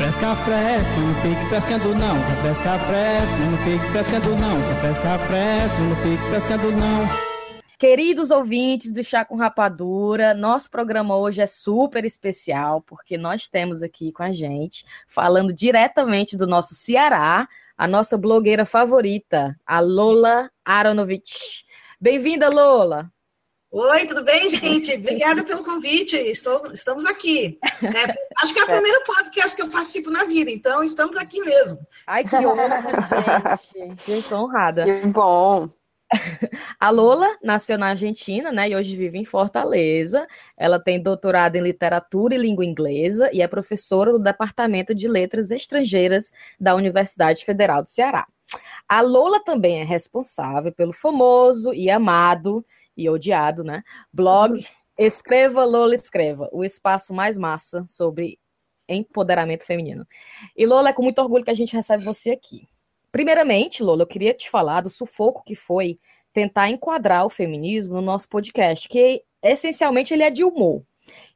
fresca, 0.00 0.34
fresca, 0.34 0.96
não 0.96 1.14
fique 1.16 1.46
frescando 1.50 1.94
não. 1.94 2.16
Quer 2.24 2.36
fresca, 2.40 2.78
fresca, 2.78 3.36
não 3.44 3.58
fique 3.58 3.86
frescando 3.92 4.30
não. 4.30 4.68
Quer 4.68 4.80
fresca, 4.80 5.18
fresca, 5.18 5.80
não 5.82 5.96
fique 5.96 6.28
frescando 6.30 6.72
não. 6.72 7.30
Queridos 7.78 8.30
ouvintes 8.30 8.92
do 8.92 9.04
Chá 9.04 9.26
com 9.26 9.36
Rapadura, 9.36 10.32
nosso 10.32 10.70
programa 10.70 11.16
hoje 11.18 11.42
é 11.42 11.46
super 11.46 12.04
especial 12.06 12.80
porque 12.80 13.18
nós 13.18 13.46
temos 13.46 13.82
aqui 13.82 14.10
com 14.10 14.22
a 14.22 14.32
gente, 14.32 14.86
falando 15.06 15.52
diretamente 15.52 16.34
do 16.34 16.46
nosso 16.46 16.74
Ceará, 16.74 17.46
a 17.76 17.86
nossa 17.86 18.16
blogueira 18.16 18.64
favorita, 18.64 19.54
a 19.66 19.80
Lola 19.80 20.50
Aronovich. 20.64 21.64
Bem-vinda, 22.00 22.48
Lola! 22.48 23.10
Oi, 23.72 24.04
tudo 24.04 24.24
bem, 24.24 24.48
gente? 24.48 24.92
Obrigada 24.94 25.44
pelo 25.44 25.62
convite. 25.62 26.16
Estou, 26.16 26.72
estamos 26.72 27.06
aqui. 27.06 27.56
É, 27.62 28.16
acho 28.42 28.52
que 28.52 28.58
é 28.58 28.64
o 28.64 28.66
primeiro 28.68 29.00
podcast 29.04 29.54
que 29.54 29.62
eu 29.62 29.70
participo 29.70 30.10
na 30.10 30.24
vida, 30.24 30.50
então 30.50 30.82
estamos 30.82 31.16
aqui 31.16 31.38
mesmo. 31.38 31.78
Ai, 32.04 32.24
que 32.24 32.34
honra, 32.34 33.56
gente. 33.72 34.04
Gente, 34.04 34.34
honrada. 34.34 34.84
Que 34.84 35.06
bom. 35.06 35.68
A 36.80 36.90
Lola 36.90 37.28
nasceu 37.44 37.78
na 37.78 37.90
Argentina, 37.90 38.50
né, 38.50 38.70
e 38.70 38.74
hoje 38.74 38.96
vive 38.96 39.18
em 39.18 39.24
Fortaleza. 39.24 40.26
Ela 40.56 40.80
tem 40.80 41.00
doutorado 41.00 41.54
em 41.54 41.62
literatura 41.62 42.34
e 42.34 42.38
língua 42.38 42.64
inglesa 42.64 43.30
e 43.32 43.40
é 43.40 43.46
professora 43.46 44.10
do 44.10 44.18
Departamento 44.18 44.92
de 44.92 45.06
Letras 45.06 45.52
Estrangeiras 45.52 46.32
da 46.58 46.74
Universidade 46.74 47.44
Federal 47.44 47.84
do 47.84 47.88
Ceará. 47.88 48.26
A 48.88 49.00
Lola 49.00 49.38
também 49.44 49.80
é 49.80 49.84
responsável 49.84 50.72
pelo 50.72 50.92
famoso 50.92 51.72
e 51.72 51.88
amado 51.88 52.66
e 53.00 53.08
odiado, 53.08 53.64
né, 53.64 53.82
blog 54.12 54.64
Escreva 54.98 55.64
Lola 55.64 55.94
Escreva, 55.94 56.48
o 56.52 56.62
espaço 56.62 57.14
mais 57.14 57.38
massa 57.38 57.84
sobre 57.86 58.38
empoderamento 58.86 59.64
feminino. 59.64 60.06
E 60.54 60.66
Lola, 60.66 60.90
é 60.90 60.92
com 60.92 61.02
muito 61.02 61.20
orgulho 61.20 61.44
que 61.44 61.50
a 61.50 61.54
gente 61.54 61.74
recebe 61.74 62.04
você 62.04 62.32
aqui. 62.32 62.68
Primeiramente, 63.10 63.82
Lola, 63.82 64.02
eu 64.02 64.06
queria 64.06 64.34
te 64.34 64.50
falar 64.50 64.82
do 64.82 64.90
sufoco 64.90 65.42
que 65.42 65.54
foi 65.54 65.98
tentar 66.32 66.68
enquadrar 66.68 67.24
o 67.24 67.30
feminismo 67.30 67.94
no 67.94 68.02
nosso 68.02 68.28
podcast, 68.28 68.88
que 68.88 69.22
essencialmente 69.42 70.12
ele 70.12 70.22
é 70.22 70.30
de 70.30 70.44
humor. 70.44 70.84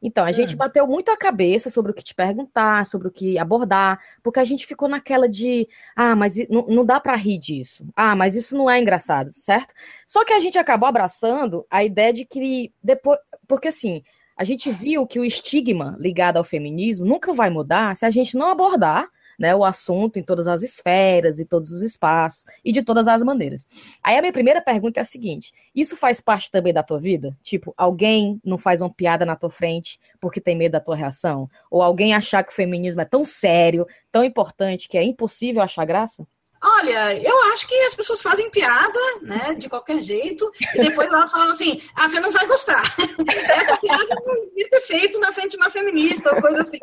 Então, 0.02 0.24
a 0.24 0.32
gente 0.32 0.54
hum. 0.54 0.58
bateu 0.58 0.86
muito 0.86 1.10
a 1.10 1.16
cabeça 1.16 1.70
sobre 1.70 1.92
o 1.92 1.94
que 1.94 2.02
te 2.02 2.14
perguntar, 2.14 2.86
sobre 2.86 3.08
o 3.08 3.10
que 3.10 3.38
abordar, 3.38 3.98
porque 4.22 4.40
a 4.40 4.44
gente 4.44 4.66
ficou 4.66 4.88
naquela 4.88 5.28
de, 5.28 5.68
ah, 5.94 6.14
mas 6.14 6.36
não, 6.48 6.66
não 6.66 6.84
dá 6.84 7.00
para 7.00 7.16
rir 7.16 7.38
disso. 7.38 7.86
Ah, 7.96 8.14
mas 8.14 8.36
isso 8.36 8.56
não 8.56 8.68
é 8.68 8.80
engraçado, 8.80 9.32
certo? 9.32 9.74
Só 10.04 10.24
que 10.24 10.32
a 10.32 10.38
gente 10.38 10.58
acabou 10.58 10.88
abraçando 10.88 11.66
a 11.70 11.84
ideia 11.84 12.12
de 12.12 12.24
que 12.24 12.72
depois, 12.82 13.18
porque 13.46 13.68
assim, 13.68 14.02
a 14.36 14.44
gente 14.44 14.70
viu 14.70 15.06
que 15.06 15.20
o 15.20 15.24
estigma 15.24 15.96
ligado 15.98 16.36
ao 16.36 16.44
feminismo 16.44 17.06
nunca 17.06 17.32
vai 17.32 17.50
mudar 17.50 17.96
se 17.96 18.04
a 18.04 18.10
gente 18.10 18.36
não 18.36 18.48
abordar 18.48 19.08
né, 19.38 19.54
o 19.54 19.64
assunto 19.64 20.18
em 20.18 20.22
todas 20.22 20.46
as 20.46 20.62
esferas 20.62 21.40
e 21.40 21.46
todos 21.46 21.70
os 21.70 21.82
espaços 21.82 22.46
e 22.64 22.72
de 22.72 22.82
todas 22.82 23.08
as 23.08 23.22
maneiras. 23.22 23.66
Aí 24.02 24.16
a 24.16 24.20
minha 24.20 24.32
primeira 24.32 24.60
pergunta 24.60 25.00
é 25.00 25.02
a 25.02 25.04
seguinte: 25.04 25.52
isso 25.74 25.96
faz 25.96 26.20
parte 26.20 26.50
também 26.50 26.72
da 26.72 26.82
tua 26.82 26.98
vida? 26.98 27.36
Tipo, 27.42 27.74
alguém 27.76 28.40
não 28.44 28.58
faz 28.58 28.80
uma 28.80 28.90
piada 28.90 29.24
na 29.24 29.36
tua 29.36 29.50
frente 29.50 29.98
porque 30.20 30.40
tem 30.40 30.56
medo 30.56 30.72
da 30.72 30.80
tua 30.80 30.96
reação? 30.96 31.48
Ou 31.70 31.82
alguém 31.82 32.14
achar 32.14 32.42
que 32.42 32.52
o 32.52 32.54
feminismo 32.54 33.00
é 33.00 33.04
tão 33.04 33.24
sério, 33.24 33.86
tão 34.10 34.24
importante 34.24 34.88
que 34.88 34.98
é 34.98 35.02
impossível 35.02 35.62
achar 35.62 35.84
graça? 35.84 36.26
Olha, 36.66 37.14
eu 37.22 37.42
acho 37.52 37.66
que 37.66 37.74
as 37.82 37.94
pessoas 37.94 38.22
fazem 38.22 38.48
piada, 38.48 38.98
né, 39.20 39.54
de 39.54 39.68
qualquer 39.68 40.00
jeito, 40.00 40.50
e 40.74 40.82
depois 40.82 41.12
elas 41.12 41.30
falam 41.30 41.50
assim: 41.50 41.78
ah, 41.94 42.08
você 42.08 42.18
não 42.20 42.32
vai 42.32 42.46
gostar. 42.46 42.82
Essa 43.28 43.76
piada 43.76 44.16
não 44.24 44.46
devia 44.46 44.70
ter 44.70 44.80
feito 44.80 45.18
na 45.20 45.30
frente 45.30 45.50
de 45.50 45.56
uma 45.58 45.70
feminista, 45.70 46.34
ou 46.34 46.40
coisa 46.40 46.62
assim. 46.62 46.78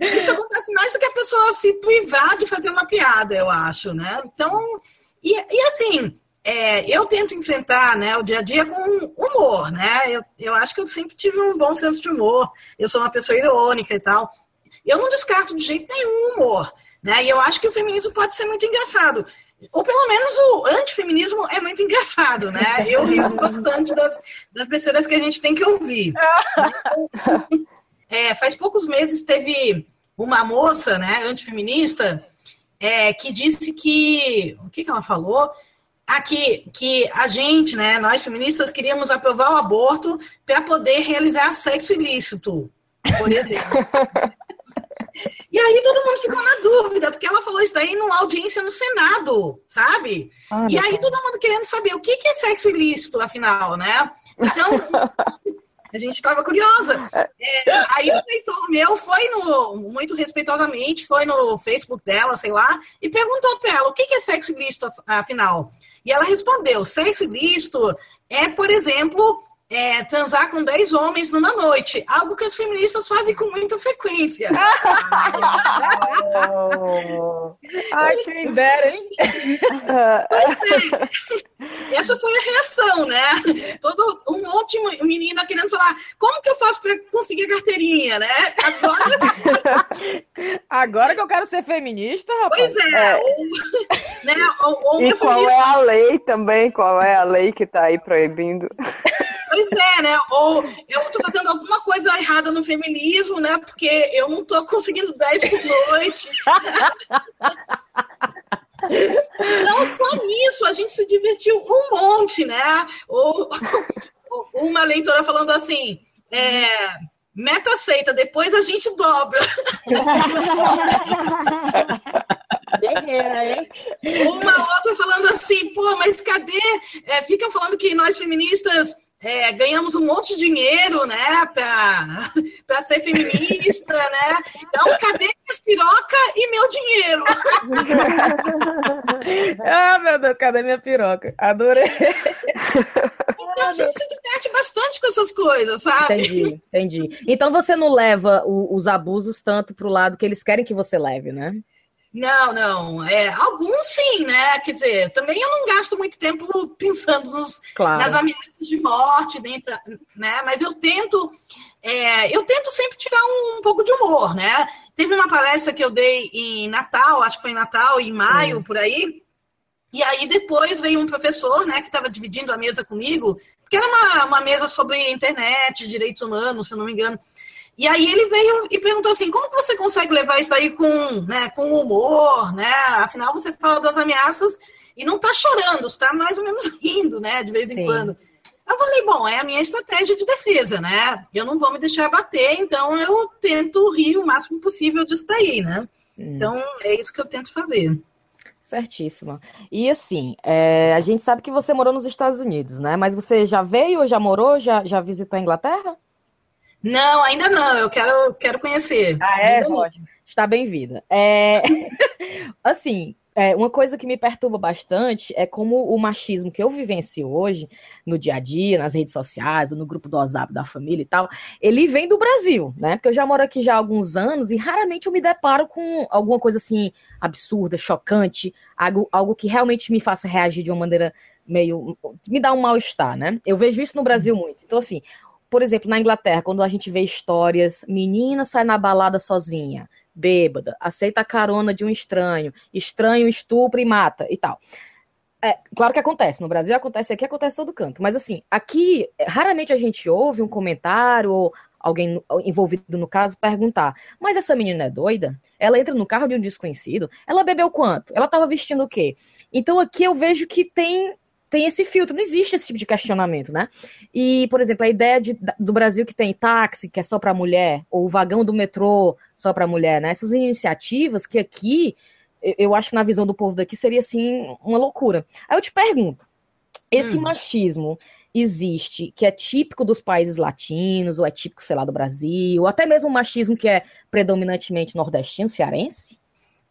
Isso 0.00 0.30
acontece 0.30 0.72
mais 0.72 0.92
do 0.92 0.98
que 0.98 1.06
a 1.06 1.12
pessoa 1.12 1.52
se 1.52 1.72
privar 1.74 2.36
de 2.36 2.46
fazer 2.46 2.70
uma 2.70 2.86
piada, 2.86 3.34
eu 3.34 3.50
acho, 3.50 3.92
né? 3.92 4.22
Então, 4.24 4.80
e, 5.22 5.34
e 5.34 5.60
assim, 5.68 6.18
é, 6.44 6.88
eu 6.88 7.04
tento 7.04 7.34
enfrentar 7.34 7.96
né, 7.96 8.16
o 8.16 8.22
dia 8.22 8.38
a 8.38 8.42
dia 8.42 8.64
com 8.64 9.12
humor, 9.16 9.70
né? 9.72 10.02
Eu, 10.06 10.22
eu 10.38 10.54
acho 10.54 10.74
que 10.74 10.80
eu 10.80 10.86
sempre 10.86 11.16
tive 11.16 11.38
um 11.40 11.58
bom 11.58 11.74
senso 11.74 12.00
de 12.00 12.08
humor, 12.08 12.50
eu 12.78 12.88
sou 12.88 13.00
uma 13.00 13.10
pessoa 13.10 13.36
irônica 13.36 13.92
e 13.92 14.00
tal. 14.00 14.30
Eu 14.84 14.98
não 14.98 15.08
descarto 15.08 15.54
de 15.54 15.64
jeito 15.64 15.92
nenhum 15.92 16.10
o 16.10 16.34
humor, 16.34 16.72
né? 17.02 17.24
E 17.24 17.28
eu 17.28 17.40
acho 17.40 17.60
que 17.60 17.68
o 17.68 17.72
feminismo 17.72 18.12
pode 18.12 18.36
ser 18.36 18.46
muito 18.46 18.64
engraçado. 18.64 19.26
Ou 19.72 19.82
pelo 19.82 20.06
menos 20.06 20.38
o 20.38 20.66
antifeminismo 20.66 21.46
é 21.50 21.60
muito 21.60 21.82
engraçado, 21.82 22.52
né? 22.52 22.86
Eu 22.88 23.04
rio 23.04 23.28
bastante 23.34 23.92
das, 23.94 24.18
das 24.52 24.68
besteiras 24.68 25.06
que 25.06 25.16
a 25.16 25.18
gente 25.18 25.40
tem 25.40 25.54
que 25.54 25.64
ouvir. 25.64 26.14
É, 28.08 28.34
faz 28.34 28.54
poucos 28.54 28.86
meses 28.86 29.22
teve 29.22 29.86
uma 30.16 30.44
moça, 30.44 30.98
né, 30.98 31.22
antifeminista, 31.24 32.26
é, 32.80 33.12
que 33.12 33.32
disse 33.32 33.72
que. 33.72 34.56
O 34.64 34.70
que, 34.70 34.84
que 34.84 34.90
ela 34.90 35.02
falou? 35.02 35.50
Aqui, 36.06 36.64
ah, 36.66 36.70
que 36.72 37.10
a 37.12 37.28
gente, 37.28 37.76
né, 37.76 37.98
nós 37.98 38.24
feministas, 38.24 38.70
queríamos 38.70 39.10
aprovar 39.10 39.52
o 39.52 39.56
aborto 39.56 40.18
para 40.46 40.62
poder 40.62 41.00
realizar 41.00 41.52
sexo 41.52 41.92
ilícito, 41.92 42.70
por 43.18 43.32
exemplo. 43.32 43.78
E 45.50 45.58
aí 45.58 45.82
todo 45.82 46.04
mundo 46.04 46.18
ficou 46.18 46.42
na 46.42 46.54
dúvida, 46.62 47.10
porque 47.10 47.26
ela 47.26 47.42
falou 47.42 47.60
isso 47.60 47.74
daí 47.74 47.96
numa 47.96 48.20
audiência 48.20 48.62
no 48.62 48.70
Senado, 48.70 49.60
sabe? 49.66 50.30
Ah, 50.50 50.66
e 50.70 50.78
aí 50.78 50.98
todo 51.00 51.20
mundo 51.22 51.38
querendo 51.40 51.64
saber 51.64 51.94
o 51.94 52.00
que 52.00 52.12
é 52.24 52.34
sexo 52.34 52.70
ilícito, 52.70 53.20
afinal, 53.20 53.76
né? 53.76 54.12
Então, 54.38 54.70
a 55.92 55.98
gente 55.98 56.14
estava 56.14 56.42
curiosa. 56.44 57.02
É. 57.12 57.70
é, 57.70 57.84
aí 57.96 58.10
o 58.10 58.22
leitor 58.26 58.70
meu 58.70 58.96
foi 58.96 59.28
no, 59.28 59.76
muito 59.76 60.14
respeitosamente, 60.14 61.06
foi 61.06 61.24
no 61.24 61.56
Facebook 61.58 62.04
dela, 62.04 62.36
sei 62.36 62.52
lá, 62.52 62.78
e 63.00 63.08
perguntou 63.08 63.58
para 63.58 63.76
ela 63.76 63.88
o 63.88 63.92
que 63.92 64.02
é 64.14 64.20
sexo 64.20 64.52
ilícito, 64.52 64.88
afinal. 65.06 65.72
E 66.04 66.12
ela 66.12 66.24
respondeu: 66.24 66.84
sexo 66.84 67.24
ilícito 67.24 67.96
é, 68.28 68.48
por 68.48 68.70
exemplo, 68.70 69.42
é, 69.70 70.02
transar 70.04 70.50
com 70.50 70.64
10 70.64 70.94
homens 70.94 71.30
numa 71.30 71.52
noite. 71.52 72.02
Algo 72.06 72.34
que 72.34 72.44
as 72.44 72.54
feministas 72.54 73.06
fazem 73.06 73.34
com 73.34 73.50
muita 73.50 73.78
frequência. 73.78 74.48
Ai, 77.92 78.16
quem 78.24 78.54
dera, 78.54 78.88
hein? 78.88 79.08
É. 81.60 81.96
Essa 81.96 82.16
foi 82.16 82.32
a 82.32 82.42
reação, 82.42 83.06
né? 83.06 83.76
Todo 83.80 84.22
um 84.28 84.42
monte 84.42 84.80
de 84.80 85.04
menina 85.04 85.44
querendo 85.44 85.68
falar 85.68 85.96
como 86.18 86.40
que 86.40 86.48
eu 86.48 86.56
faço 86.56 86.80
para 86.80 86.96
conseguir 87.10 87.44
a 87.44 87.48
carteirinha, 87.48 88.18
né? 88.18 88.28
Agora... 88.62 89.04
Agora 90.70 91.14
que 91.14 91.20
eu 91.20 91.26
quero 91.26 91.46
ser 91.46 91.64
feminista, 91.64 92.32
rapaz. 92.42 92.72
Pois 92.72 92.94
é. 92.94 93.12
é. 93.12 93.16
Ou, 93.16 93.44
né? 94.24 94.34
ou, 94.60 94.80
ou 94.84 95.02
e 95.02 95.14
qual 95.14 95.32
família... 95.32 95.52
é 95.52 95.60
a 95.60 95.76
lei 95.78 96.18
também? 96.20 96.70
Qual 96.70 97.02
é 97.02 97.16
a 97.16 97.24
lei 97.24 97.52
que 97.52 97.64
está 97.64 97.84
aí 97.84 97.98
proibindo? 97.98 98.68
Pois 99.50 99.72
é, 99.72 100.02
né? 100.02 100.18
Ou 100.30 100.64
eu 100.88 101.10
tô 101.10 101.20
fazendo 101.24 101.48
alguma 101.48 101.80
coisa 101.80 102.16
errada 102.18 102.52
no 102.52 102.62
feminismo, 102.62 103.40
né? 103.40 103.58
Porque 103.58 104.10
eu 104.12 104.28
não 104.28 104.44
tô 104.44 104.64
conseguindo 104.66 105.12
10 105.12 105.50
por 105.50 105.64
noite. 105.90 106.30
Não 109.64 109.96
só 109.96 110.24
nisso, 110.24 110.66
a 110.66 110.72
gente 110.72 110.92
se 110.92 111.06
divertiu 111.06 111.56
um 111.56 111.90
monte, 111.90 112.44
né? 112.44 112.86
Ou, 113.08 113.48
uma 114.54 114.84
leitora 114.84 115.24
falando 115.24 115.50
assim, 115.50 116.00
é, 116.30 116.66
meta 117.34 117.72
aceita, 117.74 118.12
depois 118.12 118.52
a 118.54 118.62
gente 118.62 118.94
dobra. 118.96 119.40
Uma 124.26 124.74
outra 124.74 124.96
falando 124.96 125.26
assim, 125.32 125.72
pô, 125.72 125.96
mas 125.96 126.20
cadê? 126.20 126.60
É, 127.06 127.22
ficam 127.22 127.50
falando 127.50 127.76
que 127.76 127.94
nós 127.94 128.18
feministas 128.18 128.94
é, 129.20 129.52
ganhamos 129.52 129.94
um 129.94 130.06
monte 130.06 130.36
de 130.36 130.46
dinheiro, 130.46 131.04
né, 131.06 131.46
para 131.54 132.82
ser 132.82 133.00
feminista, 133.00 133.94
né? 133.94 134.38
Então, 134.62 134.84
cadê 134.98 135.24
minhas 135.24 135.60
piroca 135.64 136.16
e 136.36 136.50
meu 136.50 136.68
dinheiro? 136.68 137.24
ah, 139.64 139.98
meu 139.98 140.18
Deus, 140.18 140.38
cadê 140.38 140.62
minha 140.62 140.78
piroca? 140.78 141.34
Adorei. 141.36 141.84
Então, 143.58 143.70
a 143.70 143.72
gente 143.72 143.92
se 143.92 144.08
diverte 144.08 144.52
bastante 144.52 145.00
com 145.00 145.08
essas 145.08 145.32
coisas, 145.32 145.82
sabe? 145.82 146.14
Entendi, 146.14 146.62
entendi. 146.72 147.24
Então, 147.26 147.50
você 147.50 147.74
não 147.74 147.92
leva 147.92 148.44
o, 148.46 148.76
os 148.76 148.86
abusos 148.86 149.42
tanto 149.42 149.74
para 149.74 149.86
o 149.86 149.90
lado 149.90 150.16
que 150.16 150.24
eles 150.24 150.44
querem 150.44 150.64
que 150.64 150.72
você 150.72 150.96
leve, 150.96 151.32
né? 151.32 151.56
Não, 152.12 152.52
não. 152.52 153.04
É, 153.04 153.28
alguns 153.28 153.86
sim, 153.86 154.24
né? 154.24 154.58
Quer 154.60 154.72
dizer, 154.72 155.10
também 155.10 155.40
eu 155.40 155.50
não 155.50 155.66
gasto 155.66 155.96
muito 155.96 156.18
tempo 156.18 156.66
pensando 156.68 157.30
nos, 157.30 157.60
claro. 157.74 157.98
nas 157.98 158.14
ameaças 158.14 158.66
de 158.66 158.80
morte, 158.80 159.40
dentro, 159.40 159.74
né? 160.16 160.42
Mas 160.44 160.62
eu 160.62 160.72
tento, 160.72 161.30
é, 161.82 162.34
eu 162.34 162.44
tento 162.44 162.70
sempre 162.72 162.96
tirar 162.96 163.22
um, 163.22 163.58
um, 163.58 163.62
pouco 163.62 163.84
de 163.84 163.92
humor, 163.92 164.34
né? 164.34 164.66
Teve 164.96 165.14
uma 165.14 165.28
palestra 165.28 165.72
que 165.72 165.84
eu 165.84 165.90
dei 165.90 166.30
em 166.32 166.68
Natal, 166.68 167.22
acho 167.22 167.36
que 167.36 167.42
foi 167.42 167.50
em 167.50 167.54
Natal, 167.54 168.00
em 168.00 168.12
maio, 168.12 168.64
por 168.64 168.78
aí. 168.78 169.22
E 169.92 170.02
aí 170.02 170.26
depois 170.26 170.80
veio 170.80 171.00
um 171.00 171.06
professor, 171.06 171.66
né, 171.66 171.80
que 171.80 171.88
estava 171.88 172.10
dividindo 172.10 172.52
a 172.52 172.58
mesa 172.58 172.84
comigo, 172.84 173.40
porque 173.62 173.76
era 173.76 173.86
uma, 173.86 174.26
uma 174.26 174.40
mesa 174.42 174.68
sobre 174.68 175.10
internet, 175.10 175.88
direitos 175.88 176.22
humanos, 176.22 176.68
se 176.68 176.74
eu 176.74 176.78
não 176.78 176.84
me 176.84 176.92
engano. 176.92 177.18
E 177.78 177.86
aí 177.86 178.10
ele 178.10 178.26
veio 178.26 178.66
e 178.72 178.78
perguntou 178.80 179.12
assim, 179.12 179.30
como 179.30 179.48
que 179.48 179.54
você 179.54 179.76
consegue 179.76 180.12
levar 180.12 180.40
isso 180.40 180.52
aí 180.52 180.70
com, 180.70 181.22
né, 181.22 181.48
com 181.50 181.72
humor, 181.72 182.52
né? 182.52 182.74
Afinal, 182.96 183.32
você 183.32 183.52
fala 183.52 183.80
das 183.80 183.96
ameaças 183.96 184.58
e 184.96 185.04
não 185.04 185.16
tá 185.16 185.32
chorando, 185.32 185.86
está 185.86 186.12
mais 186.12 186.36
ou 186.36 186.42
menos 186.42 186.66
rindo, 186.82 187.20
né, 187.20 187.44
de 187.44 187.52
vez 187.52 187.70
em 187.70 187.76
Sim. 187.76 187.84
quando. 187.84 188.16
Eu 188.68 188.76
falei, 188.76 189.04
bom, 189.06 189.28
é 189.28 189.38
a 189.38 189.44
minha 189.44 189.60
estratégia 189.60 190.16
de 190.16 190.26
defesa, 190.26 190.80
né? 190.80 191.24
Eu 191.32 191.44
não 191.44 191.56
vou 191.56 191.72
me 191.72 191.78
deixar 191.78 192.10
bater, 192.10 192.58
então 192.58 192.98
eu 192.98 193.28
tento 193.40 193.94
rir 193.94 194.18
o 194.18 194.26
máximo 194.26 194.60
possível 194.60 195.04
disso 195.04 195.24
daí, 195.26 195.62
né? 195.62 195.88
Hum. 196.18 196.34
Então 196.34 196.60
é 196.82 197.00
isso 197.00 197.12
que 197.12 197.20
eu 197.20 197.26
tento 197.26 197.52
fazer. 197.52 197.96
Certíssima. 198.60 199.40
E 199.70 199.88
assim, 199.88 200.34
é, 200.42 200.92
a 200.94 201.00
gente 201.00 201.22
sabe 201.22 201.42
que 201.42 201.50
você 201.50 201.72
morou 201.72 201.92
nos 201.92 202.04
Estados 202.04 202.40
Unidos, 202.40 202.80
né? 202.80 202.96
Mas 202.96 203.14
você 203.14 203.46
já 203.46 203.62
veio, 203.62 204.06
já 204.06 204.18
morou, 204.18 204.58
já, 204.58 204.84
já 204.84 205.00
visitou 205.00 205.38
a 205.38 205.40
Inglaterra? 205.40 205.96
Não, 206.82 207.22
ainda 207.24 207.48
não. 207.48 207.76
Eu 207.76 207.90
quero, 207.90 208.34
quero 208.34 208.58
conhecer. 208.58 209.16
Ah, 209.20 209.40
é? 209.40 209.64
Pode. 209.64 210.02
Está 210.26 210.46
bem-vinda. 210.46 211.02
É... 211.10 211.62
assim, 212.62 213.16
é, 213.40 213.54
uma 213.54 213.70
coisa 213.70 213.96
que 213.96 214.04
me 214.04 214.16
perturba 214.16 214.58
bastante 214.58 215.32
é 215.36 215.46
como 215.46 215.94
o 215.94 215.96
machismo 215.96 216.50
que 216.50 216.60
eu 216.60 216.68
vivencio 216.68 217.30
hoje, 217.30 217.68
no 218.04 218.18
dia 218.18 218.34
a 218.34 218.40
dia, 218.40 218.78
nas 218.78 218.94
redes 218.94 219.12
sociais, 219.12 219.70
no 219.70 219.86
grupo 219.86 220.08
do 220.08 220.16
WhatsApp 220.16 220.52
da 220.52 220.64
família 220.64 221.02
e 221.02 221.06
tal, 221.06 221.28
ele 221.60 221.86
vem 221.86 222.08
do 222.08 222.18
Brasil, 222.18 222.74
né? 222.76 222.96
Porque 222.96 223.08
eu 223.08 223.12
já 223.12 223.24
moro 223.24 223.40
aqui 223.40 223.62
já 223.62 223.74
há 223.74 223.76
alguns 223.76 224.16
anos 224.16 224.50
e 224.50 224.56
raramente 224.56 225.06
eu 225.06 225.12
me 225.12 225.20
deparo 225.20 225.68
com 225.68 226.04
alguma 226.10 226.40
coisa 226.40 226.58
assim 226.58 226.90
absurda, 227.20 227.78
chocante, 227.78 228.52
algo, 228.76 229.08
algo 229.12 229.36
que 229.36 229.46
realmente 229.46 229.92
me 229.92 230.00
faça 230.00 230.26
reagir 230.26 230.64
de 230.64 230.72
uma 230.72 230.80
maneira 230.80 231.14
meio. 231.46 231.96
me 232.26 232.40
dá 232.40 232.52
um 232.52 232.60
mal-estar, 232.60 233.16
né? 233.16 233.40
Eu 233.46 233.56
vejo 233.56 233.80
isso 233.80 233.96
no 233.96 234.02
Brasil 234.02 234.34
muito. 234.34 234.64
Então, 234.64 234.80
assim, 234.80 235.00
por 235.50 235.62
exemplo, 235.62 235.88
na 235.88 235.98
Inglaterra, 235.98 236.42
quando 236.42 236.62
a 236.62 236.68
gente 236.68 236.90
vê 236.90 237.00
histórias, 237.00 237.84
menina 237.88 238.44
sai 238.44 238.64
na 238.64 238.76
balada 238.78 239.18
sozinha 239.18 239.88
bêbada, 240.14 240.76
aceita 240.80 241.20
a 241.20 241.24
carona 241.24 241.72
de 241.72 241.84
um 241.84 241.88
estranho, 241.88 242.52
estranho 242.74 243.28
estupra 243.28 243.80
e 243.80 243.84
mata 243.84 244.26
e 244.28 244.36
tal. 244.36 244.58
É, 245.40 245.56
claro 245.76 245.92
que 245.92 246.00
acontece, 246.00 246.40
no 246.40 246.48
Brasil 246.48 246.74
acontece 246.74 247.12
aqui, 247.12 247.24
acontece 247.24 247.54
todo 247.54 247.72
canto, 247.72 248.02
mas 248.02 248.16
assim, 248.16 248.42
aqui 248.50 249.08
raramente 249.24 249.72
a 249.72 249.76
gente 249.76 250.10
ouve 250.10 250.42
um 250.42 250.48
comentário 250.48 251.32
ou 251.32 251.54
alguém 251.78 252.20
envolvido 252.44 252.98
no 252.98 253.06
caso 253.06 253.38
perguntar: 253.38 253.94
"Mas 254.18 254.36
essa 254.36 254.56
menina 254.56 254.84
é 254.84 254.90
doida? 254.90 255.40
Ela 255.56 255.78
entra 255.78 255.94
no 255.94 256.04
carro 256.04 256.26
de 256.26 256.34
um 256.34 256.40
desconhecido? 256.40 257.08
Ela 257.24 257.44
bebeu 257.44 257.70
quanto? 257.70 258.12
Ela 258.16 258.26
estava 258.26 258.48
vestindo 258.48 258.82
o 258.82 258.88
quê?" 258.88 259.16
Então 259.52 259.78
aqui 259.78 260.02
eu 260.02 260.14
vejo 260.14 260.46
que 260.48 260.64
tem 260.64 261.14
tem 261.50 261.66
esse 261.66 261.84
filtro, 261.84 262.14
não 262.14 262.22
existe 262.22 262.54
esse 262.56 262.66
tipo 262.66 262.78
de 262.78 262.86
questionamento, 262.86 263.52
né? 263.52 263.68
E, 264.12 264.46
por 264.48 264.60
exemplo, 264.60 264.84
a 264.84 264.88
ideia 264.88 265.20
de, 265.20 265.38
do 265.58 265.72
Brasil 265.72 266.04
que 266.04 266.14
tem 266.14 266.34
táxi, 266.34 266.88
que 266.88 267.00
é 267.00 267.02
só 267.02 267.18
para 267.18 267.32
mulher, 267.32 267.82
ou 267.90 268.04
o 268.04 268.08
vagão 268.08 268.44
do 268.44 268.52
metrô 268.52 269.16
só 269.34 269.52
para 269.52 269.66
mulher, 269.66 270.00
né? 270.00 270.10
Essas 270.10 270.32
iniciativas 270.32 271.26
que 271.26 271.38
aqui, 271.38 271.96
eu 272.58 272.74
acho 272.74 272.90
que 272.90 272.94
na 272.94 273.02
visão 273.02 273.26
do 273.26 273.34
povo 273.34 273.56
daqui 273.56 273.76
seria, 273.76 274.00
assim, 274.00 274.54
uma 274.62 274.78
loucura. 274.78 275.26
Aí 275.48 275.56
eu 275.56 275.62
te 275.62 275.72
pergunto, 275.72 276.28
esse 276.90 277.16
hum. 277.16 277.22
machismo 277.22 277.98
existe, 278.34 279.12
que 279.16 279.24
é 279.24 279.30
típico 279.30 279.84
dos 279.84 280.00
países 280.00 280.36
latinos, 280.36 281.18
ou 281.18 281.26
é 281.26 281.30
típico, 281.30 281.64
sei 281.64 281.74
lá, 281.74 281.84
do 281.84 281.92
Brasil, 281.92 282.62
ou 282.62 282.68
até 282.68 282.84
mesmo 282.84 283.08
o 283.08 283.12
machismo 283.12 283.56
que 283.56 283.68
é 283.68 283.82
predominantemente 284.10 284.96
nordestino, 284.96 285.48
cearense? 285.48 286.18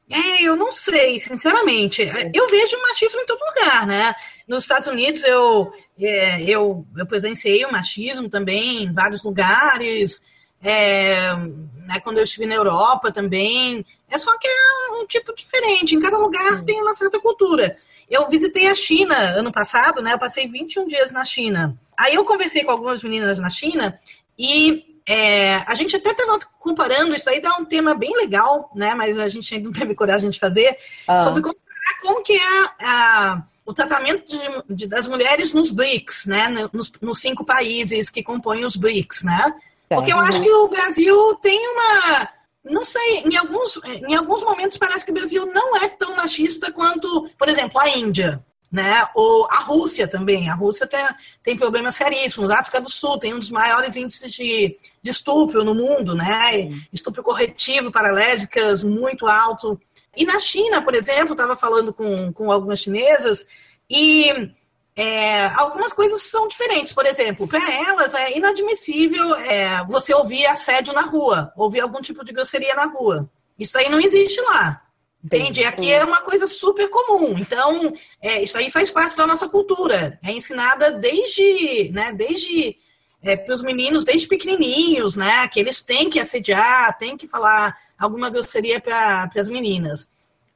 É, 0.10 0.44
eu 0.44 0.56
não 0.56 0.72
sei, 0.72 1.20
sinceramente. 1.20 2.02
Eu 2.34 2.48
vejo 2.48 2.82
machismo 2.82 3.20
em 3.20 3.26
todo 3.26 3.40
lugar, 3.46 3.86
né? 3.86 4.16
Nos 4.48 4.64
Estados 4.64 4.88
Unidos 4.88 5.24
eu, 5.24 5.74
é, 6.00 6.42
eu, 6.44 6.86
eu 6.96 7.06
presenciei 7.06 7.66
o 7.66 7.72
machismo 7.72 8.30
também 8.30 8.84
em 8.84 8.94
vários 8.94 9.24
lugares. 9.24 10.24
É, 10.64 11.36
né, 11.36 12.00
quando 12.04 12.18
eu 12.18 12.24
estive 12.24 12.46
na 12.46 12.56
Europa 12.56 13.12
também. 13.12 13.86
É 14.10 14.18
só 14.18 14.38
que 14.40 14.48
é 14.48 14.92
um 14.94 15.06
tipo 15.06 15.36
diferente. 15.36 15.94
Em 15.94 16.00
cada 16.00 16.18
lugar 16.18 16.64
tem 16.64 16.82
uma 16.82 16.94
certa 16.94 17.20
cultura. 17.20 17.76
Eu 18.10 18.30
visitei 18.30 18.68
a 18.68 18.76
China 18.76 19.16
ano 19.16 19.52
passado, 19.52 20.02
né? 20.02 20.14
Eu 20.14 20.20
passei 20.20 20.48
21 20.48 20.88
dias 20.88 21.12
na 21.12 21.26
China. 21.26 21.78
Aí 21.98 22.16
eu 22.16 22.24
conversei 22.24 22.64
com 22.64 22.72
algumas 22.72 23.04
meninas 23.04 23.40
na 23.40 23.50
China 23.50 24.00
e 24.40 24.87
é, 25.08 25.56
a 25.66 25.74
gente 25.74 25.96
até 25.96 26.12
estava 26.12 26.38
comparando, 26.60 27.16
isso 27.16 27.30
aí 27.30 27.40
dá 27.40 27.56
um 27.58 27.64
tema 27.64 27.96
bem 27.96 28.14
legal, 28.18 28.70
né? 28.76 28.94
Mas 28.94 29.18
a 29.18 29.30
gente 29.30 29.54
ainda 29.54 29.68
não 29.68 29.74
teve 29.74 29.96
coragem 29.96 30.30
de 30.30 30.38
fazer, 30.38 30.78
ah. 31.08 31.20
sobre 31.20 31.42
como, 31.42 31.56
como 32.02 32.22
que 32.22 32.34
é 32.34 32.86
a, 32.86 33.42
o 33.66 33.74
tratamento 33.74 34.28
de, 34.28 34.76
de, 34.76 34.88
das 34.88 35.08
mulheres 35.08 35.54
nos 35.54 35.72
BRICS, 35.72 36.26
né? 36.26 36.70
Nos, 36.74 36.92
nos, 37.02 37.20
cinco 37.20 37.46
países 37.46 38.10
que 38.10 38.22
compõem 38.22 38.66
os 38.66 38.76
BRICS, 38.76 39.24
né? 39.24 39.54
Porque 39.88 40.12
eu 40.12 40.20
acho 40.20 40.42
que 40.42 40.52
o 40.52 40.68
Brasil 40.68 41.36
tem 41.36 41.58
uma. 41.70 42.30
Não 42.66 42.84
sei, 42.84 43.20
em 43.20 43.38
alguns, 43.38 43.80
em 43.86 44.14
alguns 44.14 44.44
momentos 44.44 44.78
parece 44.78 45.06
que 45.06 45.12
o 45.12 45.14
Brasil 45.14 45.46
não 45.46 45.78
é 45.78 45.88
tão 45.88 46.18
machista 46.18 46.70
quanto, 46.70 47.30
por 47.38 47.48
exemplo, 47.48 47.80
a 47.80 47.90
Índia 47.90 48.44
né? 48.72 49.08
Ou 49.16 49.48
a 49.50 49.60
Rússia 49.60 50.08
também. 50.08 50.50
A 50.50 50.56
Rússia 50.56 50.86
tem, 50.86 51.00
tem 51.44 51.58
problemas 51.58 51.96
seríssimos. 51.96 52.52
A 52.52 52.60
África 52.60 52.82
do 52.82 52.90
Sul 52.90 53.18
tem 53.18 53.34
um 53.34 53.40
dos 53.40 53.52
maiores 53.52 53.96
índices 53.96 54.32
de, 54.34 54.78
de 55.02 55.12
estupro 55.12 55.64
no 55.64 55.74
mundo, 55.74 56.14
né? 56.14 56.70
Estupro 56.92 57.24
corretivo 57.24 57.92
para 57.92 58.12
lésbicas 58.12 58.84
muito 58.84 59.28
alto. 59.28 59.80
E 60.16 60.26
na 60.26 60.40
China, 60.40 60.82
por 60.82 60.96
exemplo, 60.96 61.34
estava 61.34 61.56
falando 61.56 61.94
com, 61.94 62.34
com 62.34 62.52
algumas 62.52 62.80
chinesas 62.80 63.48
e 63.90 64.52
é, 64.96 65.46
algumas 65.56 65.94
coisas 65.94 66.24
são 66.24 66.48
diferentes. 66.48 66.92
Por 66.92 67.06
exemplo, 67.06 67.48
para 67.48 67.72
elas 67.72 68.14
é 68.16 68.36
inadmissível 68.36 69.36
é, 69.36 69.84
você 69.86 70.14
ouvir 70.14 70.46
assédio 70.48 70.92
na 70.92 71.02
rua, 71.02 71.54
ouvir 71.56 71.82
algum 71.82 72.02
tipo 72.02 72.26
de 72.26 72.34
grosseria 72.34 72.76
na 72.76 72.86
rua. 72.86 73.30
Isso 73.58 73.78
aí 73.78 73.90
não 73.90 74.00
existe 74.00 74.42
lá. 74.42 74.87
Entende? 75.24 75.64
Aqui 75.64 75.92
é 75.92 76.04
uma 76.04 76.22
coisa 76.22 76.48
super 76.48 76.90
comum. 76.90 77.38
Então, 77.38 77.94
é, 78.22 78.42
isso 78.42 78.58
aí 78.58 78.70
faz 78.70 78.92
parte 78.92 79.18
da 79.18 79.28
nossa 79.28 79.50
cultura. 79.50 80.20
É 80.24 80.32
ensinada 80.32 80.92
desde, 80.92 81.90
né, 81.92 82.14
desde 82.14 82.78
é, 83.22 83.36
para 83.36 83.54
os 83.54 83.62
meninos, 83.62 84.06
desde 84.06 84.28
pequenininhos, 84.28 85.16
né, 85.16 85.48
que 85.48 85.60
eles 85.60 85.82
têm 85.82 86.10
que 86.10 86.20
assediar, 86.20 86.98
têm 86.98 87.18
que 87.18 87.28
falar 87.28 87.76
alguma 87.98 88.30
grosseria 88.30 88.80
para 88.80 89.30
as 89.36 89.50
meninas. 89.50 90.08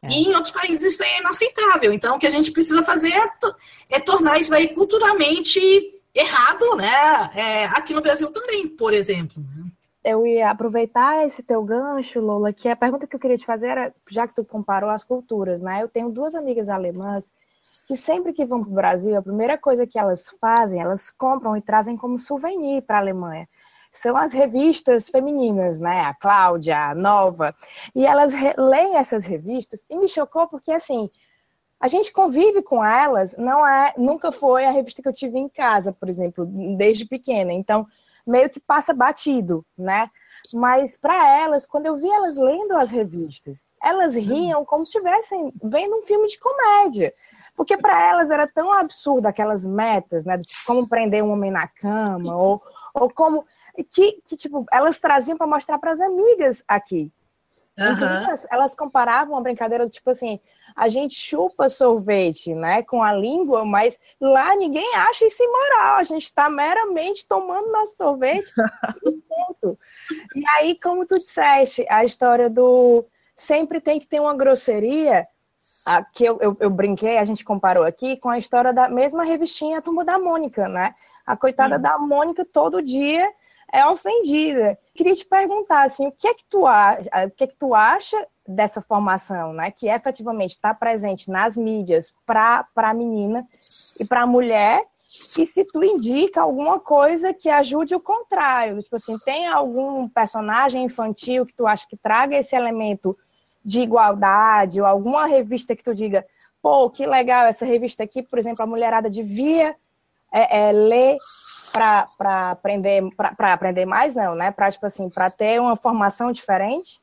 É. 0.04 0.10
E 0.10 0.24
em 0.24 0.34
outros 0.34 0.54
países 0.54 0.94
isso 0.94 1.04
é 1.04 1.20
inaceitável. 1.20 1.92
Então, 1.92 2.16
o 2.16 2.20
que 2.20 2.28
a 2.28 2.32
gente 2.32 2.52
precisa 2.52 2.84
fazer 2.84 3.14
é, 3.14 3.30
é 3.90 4.00
tornar 4.00 4.40
isso 4.40 4.54
aí 4.54 4.70
culturalmente 4.70 5.60
errado, 6.14 6.76
né? 6.76 7.32
É, 7.36 7.66
aqui 7.66 7.94
no 7.94 8.02
Brasil 8.02 8.28
também, 8.32 8.68
por 8.68 8.94
exemplo. 8.94 9.44
Né? 9.56 9.72
Eu 10.04 10.26
ia 10.26 10.50
aproveitar 10.50 11.26
esse 11.26 11.44
teu 11.44 11.64
gancho, 11.64 12.20
Lola, 12.20 12.52
que 12.52 12.68
a 12.68 12.76
pergunta 12.76 13.06
que 13.06 13.16
eu 13.16 13.20
queria 13.20 13.38
te 13.38 13.46
fazer 13.46 13.68
era, 13.68 13.94
já 14.10 14.28
que 14.28 14.34
tu 14.34 14.44
comparou 14.44 14.90
as 14.90 15.04
culturas, 15.04 15.62
né? 15.62 15.82
Eu 15.82 15.88
tenho 15.88 16.10
duas 16.10 16.34
amigas 16.34 16.70
alemãs 16.70 17.32
que 17.88 17.96
sempre 17.96 18.34
que 18.34 18.46
vão 18.46 18.62
para 18.62 18.72
o 18.72 18.76
Brasil, 18.76 19.18
a 19.18 19.22
primeira 19.22 19.58
coisa 19.58 19.86
que 19.86 20.00
elas 20.00 20.34
fazem, 20.40 20.82
elas 20.82 21.12
compram 21.12 21.56
e 21.56 21.62
trazem 21.62 21.96
como 21.96 22.18
souvenir 22.18 22.82
para 22.84 22.98
a 22.98 23.02
Alemanha. 23.02 23.48
São 23.92 24.16
as 24.16 24.32
revistas 24.32 25.10
femininas, 25.10 25.80
né? 25.80 26.02
A 26.02 26.14
Cláudia, 26.14 26.90
a 26.90 26.96
Nova. 26.96 27.54
E 27.94 28.06
elas 28.06 28.34
leem 28.58 28.96
essas 28.96 29.26
revistas 29.26 29.84
e 29.90 29.98
me 29.98 30.08
chocou 30.08 30.48
porque, 30.48 30.72
assim, 30.72 31.10
a 31.80 31.88
gente 31.88 32.14
convive 32.14 32.62
com 32.62 32.84
elas, 32.84 33.36
não 33.38 33.68
é, 33.68 33.94
nunca 33.98 34.32
foi 34.32 34.66
a 34.66 34.72
revista 34.72 35.02
que 35.02 35.08
eu 35.08 35.14
tive 35.14 35.38
em 35.38 35.50
casa, 35.50 35.92
por 35.92 36.08
exemplo, 36.08 36.46
desde 36.78 37.06
pequena. 37.06 37.52
Então, 37.52 37.86
meio 38.26 38.50
que 38.50 38.60
passa 38.60 38.94
batido, 38.94 39.66
né? 39.78 40.10
Mas 40.54 40.98
para 40.98 41.40
elas, 41.40 41.66
quando 41.66 41.86
eu 41.86 41.96
vi 41.96 42.10
elas 42.10 42.36
lendo 42.36 42.76
as 42.76 42.92
revistas, 42.92 43.64
elas 43.82 44.16
riam 44.16 44.66
como 44.66 44.86
se 44.86 44.98
estivessem 44.98 45.54
vendo 45.64 45.98
um 45.98 46.02
filme 46.02 46.28
de 46.28 46.40
comédia. 46.40 47.14
Porque 47.56 47.78
para 47.78 48.10
elas 48.10 48.32
era 48.32 48.48
tão 48.48 48.72
absurdo 48.74 49.28
aquelas 49.28 49.66
metas, 49.66 50.26
né? 50.26 50.38
Tipo, 50.38 50.60
como 50.66 50.88
prender 50.88 51.24
um 51.24 51.32
homem 51.32 51.52
na 51.52 51.68
cama, 51.68 52.36
ou, 52.36 52.62
ou 52.94 53.10
como. 53.10 53.46
Que, 53.90 54.22
que 54.26 54.36
tipo, 54.36 54.66
elas 54.72 55.00
traziam 55.00 55.38
para 55.38 55.48
mostrar 55.48 55.78
para 55.78 55.92
as 55.92 56.02
amigas 56.02 56.64
aqui. 56.68 57.12
Uhum. 57.82 57.94
Então, 57.94 58.08
elas, 58.08 58.48
elas 58.52 58.76
comparavam 58.76 59.38
a 59.38 59.42
brincadeira, 59.42 59.90
tipo 59.90 60.10
assim, 60.10 60.40
a 60.76 60.88
gente 60.88 61.16
chupa 61.16 61.70
sorvete, 61.70 62.54
né, 62.54 62.84
com 62.84 63.04
a 63.04 63.14
língua, 63.14 63.66
mas 63.66 64.00
lá 64.20 64.56
ninguém 64.56 64.96
acha 64.96 65.26
isso 65.26 65.44
imoral. 65.44 65.98
A 65.98 66.04
gente 66.04 66.24
está 66.24 66.50
meramente 66.50 67.28
tomando 67.28 67.72
nosso 67.72 67.98
sorvete 67.98 68.52
e 69.06 69.12
ponto. 69.12 69.78
E 70.36 70.44
aí, 70.56 70.80
como 70.80 71.06
tu 71.06 71.16
disseste, 71.16 71.86
a 71.90 72.04
história 72.04 72.50
do 72.50 73.06
sempre 73.36 73.82
tem 73.82 74.00
que 74.00 74.08
ter 74.08 74.20
uma 74.20 74.36
grosseria, 74.36 75.28
a, 75.86 76.04
que 76.04 76.24
eu, 76.24 76.38
eu, 76.40 76.56
eu, 76.60 76.70
brinquei, 76.70 77.18
a 77.18 77.24
gente 77.24 77.44
comparou 77.44 77.84
aqui 77.84 78.16
com 78.18 78.30
a 78.30 78.38
história 78.38 78.72
da 78.72 78.88
mesma 78.88 79.24
revistinha 79.24 79.80
a 79.80 79.82
Turma 79.82 80.06
da 80.06 80.20
Mônica, 80.20 80.70
né? 80.70 80.94
A 81.26 81.36
coitada 81.36 81.78
hum. 81.78 81.82
da 81.82 81.98
Mônica 81.98 82.46
todo 82.46 82.82
dia 82.82 83.32
é 83.72 83.86
ofendida. 83.86 84.78
Queria 84.94 85.14
te 85.14 85.26
perguntar 85.26 85.84
assim, 85.84 86.08
o 86.08 86.12
que 86.12 86.28
é 86.28 86.34
que 86.34 86.46
tu 86.50 86.68
acha, 86.68 87.10
o 87.26 87.32
que 87.32 87.44
é 87.44 87.48
que 87.48 87.56
tu 87.56 87.74
acha 87.74 88.28
dessa 88.48 88.82
formação, 88.82 89.54
né, 89.54 89.72
que 89.72 89.88
efetivamente 89.88 90.52
está 90.52 90.74
presente 90.74 91.30
nas 91.30 91.56
mídias 91.56 92.14
para 92.26 92.66
a 92.76 92.94
menina 92.94 93.48
e 94.00 94.06
para 94.06 94.24
a 94.24 94.28
mulher, 94.28 94.84
e 95.38 95.46
se 95.46 95.66
tu 95.66 95.84
indica 95.84 96.42
alguma 96.42 96.80
coisa 96.80 97.34
que 97.34 97.50
ajude 97.50 97.94
o 97.94 98.00
contrário. 98.00 98.82
Tipo 98.82 98.96
assim, 98.96 99.18
tem 99.20 99.46
algum 99.48 100.08
personagem 100.08 100.86
infantil 100.86 101.46
que 101.46 101.54
tu 101.54 101.68
acha 101.68 101.86
que 101.88 101.98
traga 101.98 102.38
esse 102.38 102.56
elemento 102.56 103.18
de 103.64 103.82
igualdade, 103.82 104.82
ou 104.82 104.88
alguma 104.88 105.28
revista 105.28 105.76
que 105.76 105.84
tu 105.84 105.94
diga, 105.94 106.26
pô, 106.62 106.90
que 106.90 107.06
legal 107.06 107.46
essa 107.46 107.66
revista 107.66 108.04
aqui, 108.04 108.24
por 108.24 108.40
exemplo, 108.40 108.64
a 108.64 108.68
mulherada 108.68 109.10
devia 109.10 109.76
é, 110.32 110.70
é, 110.70 110.72
ler 110.72 111.18
para 111.72 112.52
aprender 112.52 113.04
para 113.16 113.54
aprender 113.54 113.86
mais, 113.86 114.16
não, 114.16 114.36
né? 114.36 114.52
Para 114.52 114.72
tipo 114.72 114.86
assim, 114.86 115.10
para 115.10 115.30
ter 115.32 115.60
uma 115.60 115.76
formação 115.76 116.32
diferente. 116.32 117.00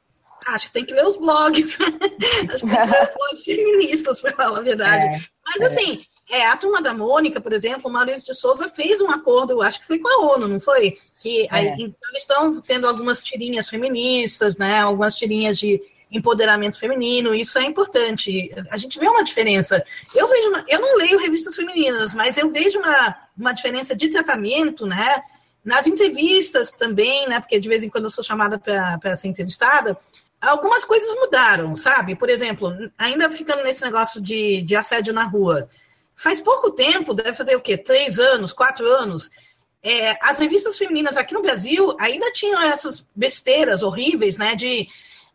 Acho 0.47 0.69
que 0.69 0.73
tem 0.73 0.85
que 0.85 0.95
ler 0.95 1.05
os 1.05 1.17
blogs. 1.17 1.79
Acho 2.55 2.67
que 2.67 2.71
tem 2.71 2.83
que 2.83 2.91
ler 2.91 3.09
os 3.09 3.15
blogs 3.15 3.45
feministas, 3.45 4.21
para 4.21 4.37
falar 4.37 4.59
a 4.59 4.63
verdade. 4.63 5.05
É, 5.07 5.21
Mas 5.45 5.73
assim, 5.73 6.05
é, 6.31 6.47
a 6.47 6.57
turma 6.57 6.83
da 6.83 6.93
Mônica, 6.93 7.41
por 7.41 7.53
exemplo, 7.53 7.89
o 7.89 7.93
Maurício 7.93 8.27
de 8.27 8.35
Souza 8.35 8.69
fez 8.69 9.01
um 9.01 9.11
acordo, 9.11 9.63
acho 9.63 9.81
que 9.81 9.87
foi 9.87 9.99
com 9.99 10.09
a 10.09 10.35
ONU, 10.35 10.47
não 10.47 10.61
foi? 10.61 10.95
Que 11.23 11.45
é. 11.45 11.49
aí, 11.51 11.67
então, 11.79 12.11
eles 12.11 12.23
estão 12.23 12.61
tendo 12.61 12.87
algumas 12.87 13.21
tirinhas 13.21 13.69
feministas, 13.69 14.57
né? 14.57 14.81
Algumas 14.81 15.15
tirinhas 15.15 15.59
de 15.59 15.81
empoderamento 16.11 16.79
feminino, 16.79 17.35
isso 17.35 17.59
é 17.59 17.65
importante. 17.65 18.51
A 18.71 18.77
gente 18.77 18.99
vê 18.99 19.09
uma 19.09 19.25
diferença. 19.25 19.83
Eu 20.15 20.29
vejo, 20.29 20.49
uma, 20.49 20.65
eu 20.69 20.81
não 20.81 20.97
leio 20.97 21.19
revistas 21.19 21.55
femininas, 21.55 22.15
mas 22.15 22.37
eu 22.37 22.51
vejo 22.51 22.79
uma, 22.79 23.17
uma 23.39 23.53
diferença 23.53 23.95
de 23.95 24.09
tratamento, 24.09 24.87
né? 24.87 25.23
Nas 25.65 25.87
entrevistas 25.87 26.73
também, 26.73 27.29
né? 27.29 27.41
Porque 27.41 27.59
de 27.59 27.69
vez 27.69 27.83
em 27.85 27.89
quando 27.89 28.05
eu 28.05 28.11
sou 28.11 28.25
chamada 28.25 28.59
para 28.59 29.17
ser 29.17 29.29
entrevistada, 29.29 29.97
algumas 30.41 30.85
coisas 30.85 31.15
mudaram, 31.15 31.75
sabe? 31.77 32.15
Por 32.15 32.29
exemplo, 32.29 32.73
ainda 32.97 33.31
ficando 33.31 33.63
nesse 33.63 33.83
negócio 33.83 34.21
de, 34.21 34.63
de 34.63 34.77
assédio 34.77 35.13
na 35.13 35.25
rua. 35.25 35.69
Faz 36.15 36.41
pouco 36.41 36.71
tempo, 36.71 37.15
deve 37.15 37.35
fazer 37.35 37.55
o 37.55 37.61
quê? 37.61 37.77
Três 37.77 38.19
anos, 38.19 38.53
quatro 38.53 38.87
anos. 38.87 39.31
É, 39.83 40.19
as 40.21 40.39
revistas 40.39 40.77
femininas 40.77 41.17
aqui 41.17 41.33
no 41.33 41.43
Brasil 41.43 41.97
ainda 42.01 42.33
tinham 42.33 42.61
essas 42.61 43.07
besteiras 43.15 43.83
horríveis, 43.83 44.37
né? 44.37 44.57
De 44.57 44.89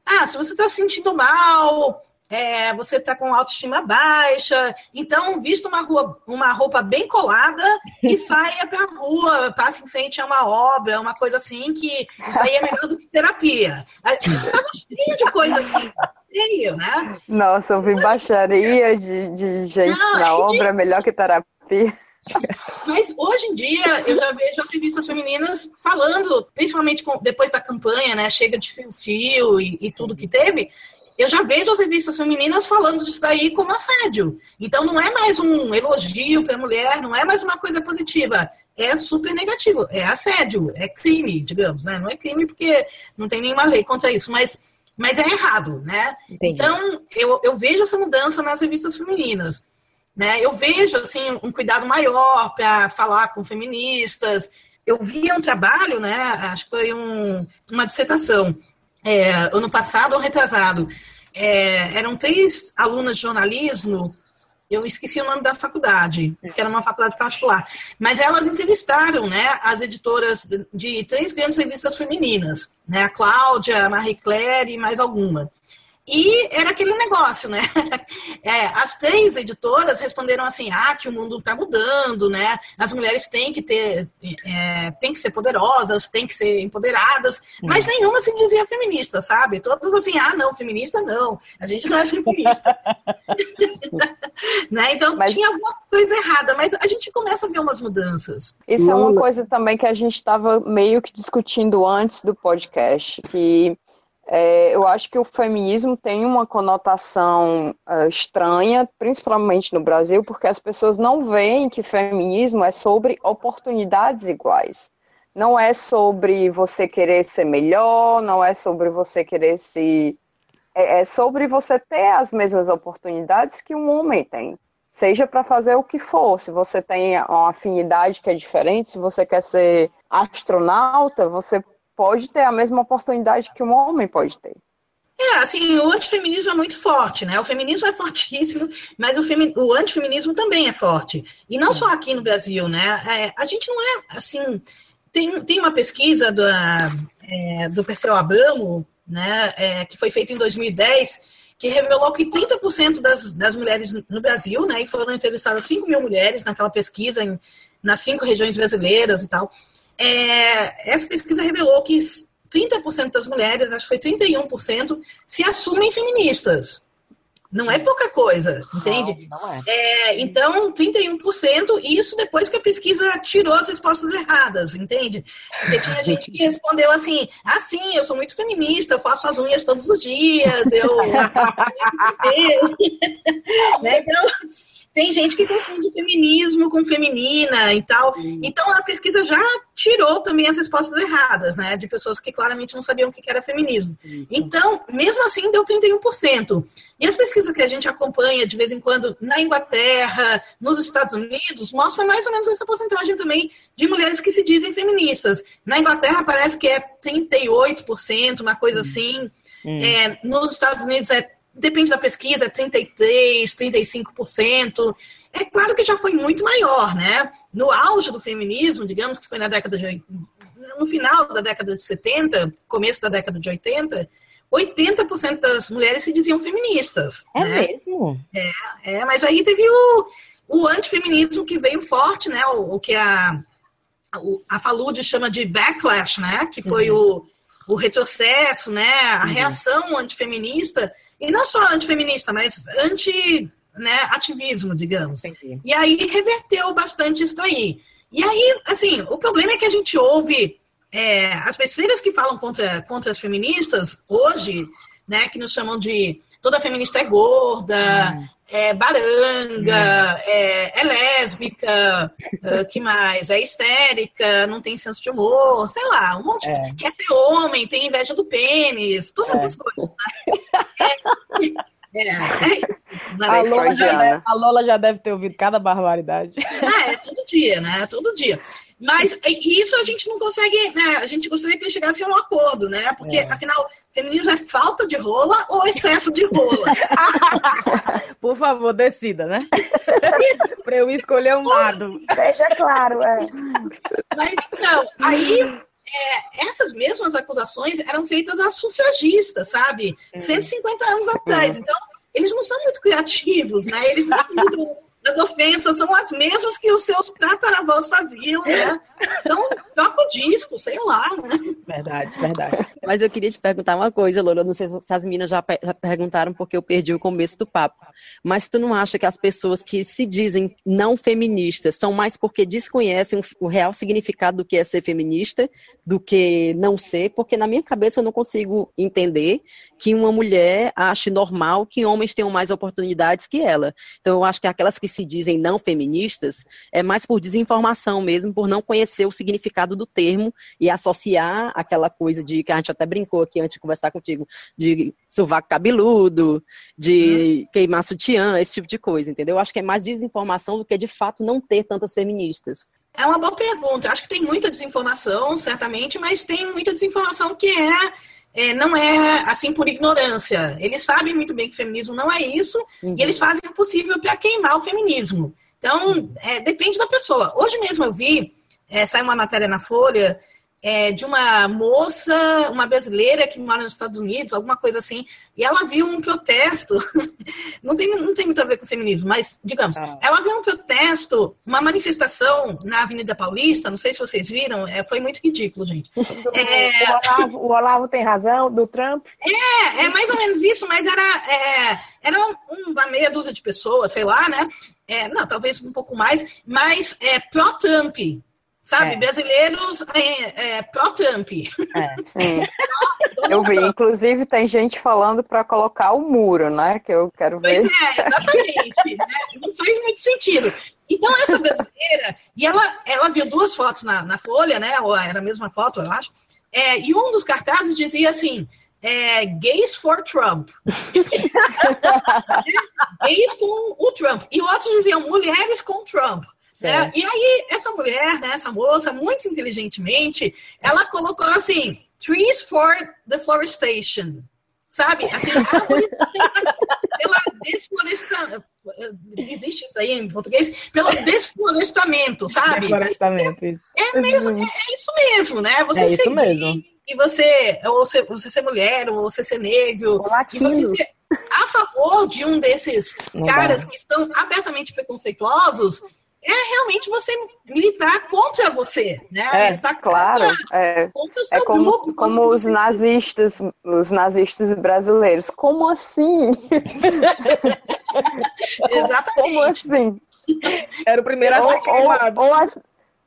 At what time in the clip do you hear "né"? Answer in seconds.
16.75-17.18, 28.16-28.30, 41.86-42.00, 45.86-46.15, 50.15-50.39, 56.00-56.15, 69.28-69.60, 72.88-73.04, 77.50-77.62, 82.30-82.58, 94.70-94.94, 137.26-137.40, 142.68-143.02, 149.08-149.54, 154.66-154.82, 183.84-184.00, 191.56-191.76, 216.96-217.32, 227.44-227.68, 232.30-232.46, 236.20-236.48, 238.72-238.94, 243.77-243.98, 255.08-255.30, 271.36-271.54, 277.60-277.88, 280.75-280.98, 282.68-282.94, 289.25-289.48, 303.66-303.92, 308.44-308.80, 311.18-311.56, 394.30-394.47, 406.49-406.80, 408.97-409.06, 414.60-414.80, 426.62-426.92, 428.20-428.32, 445.42-445.63, 459.12-459.30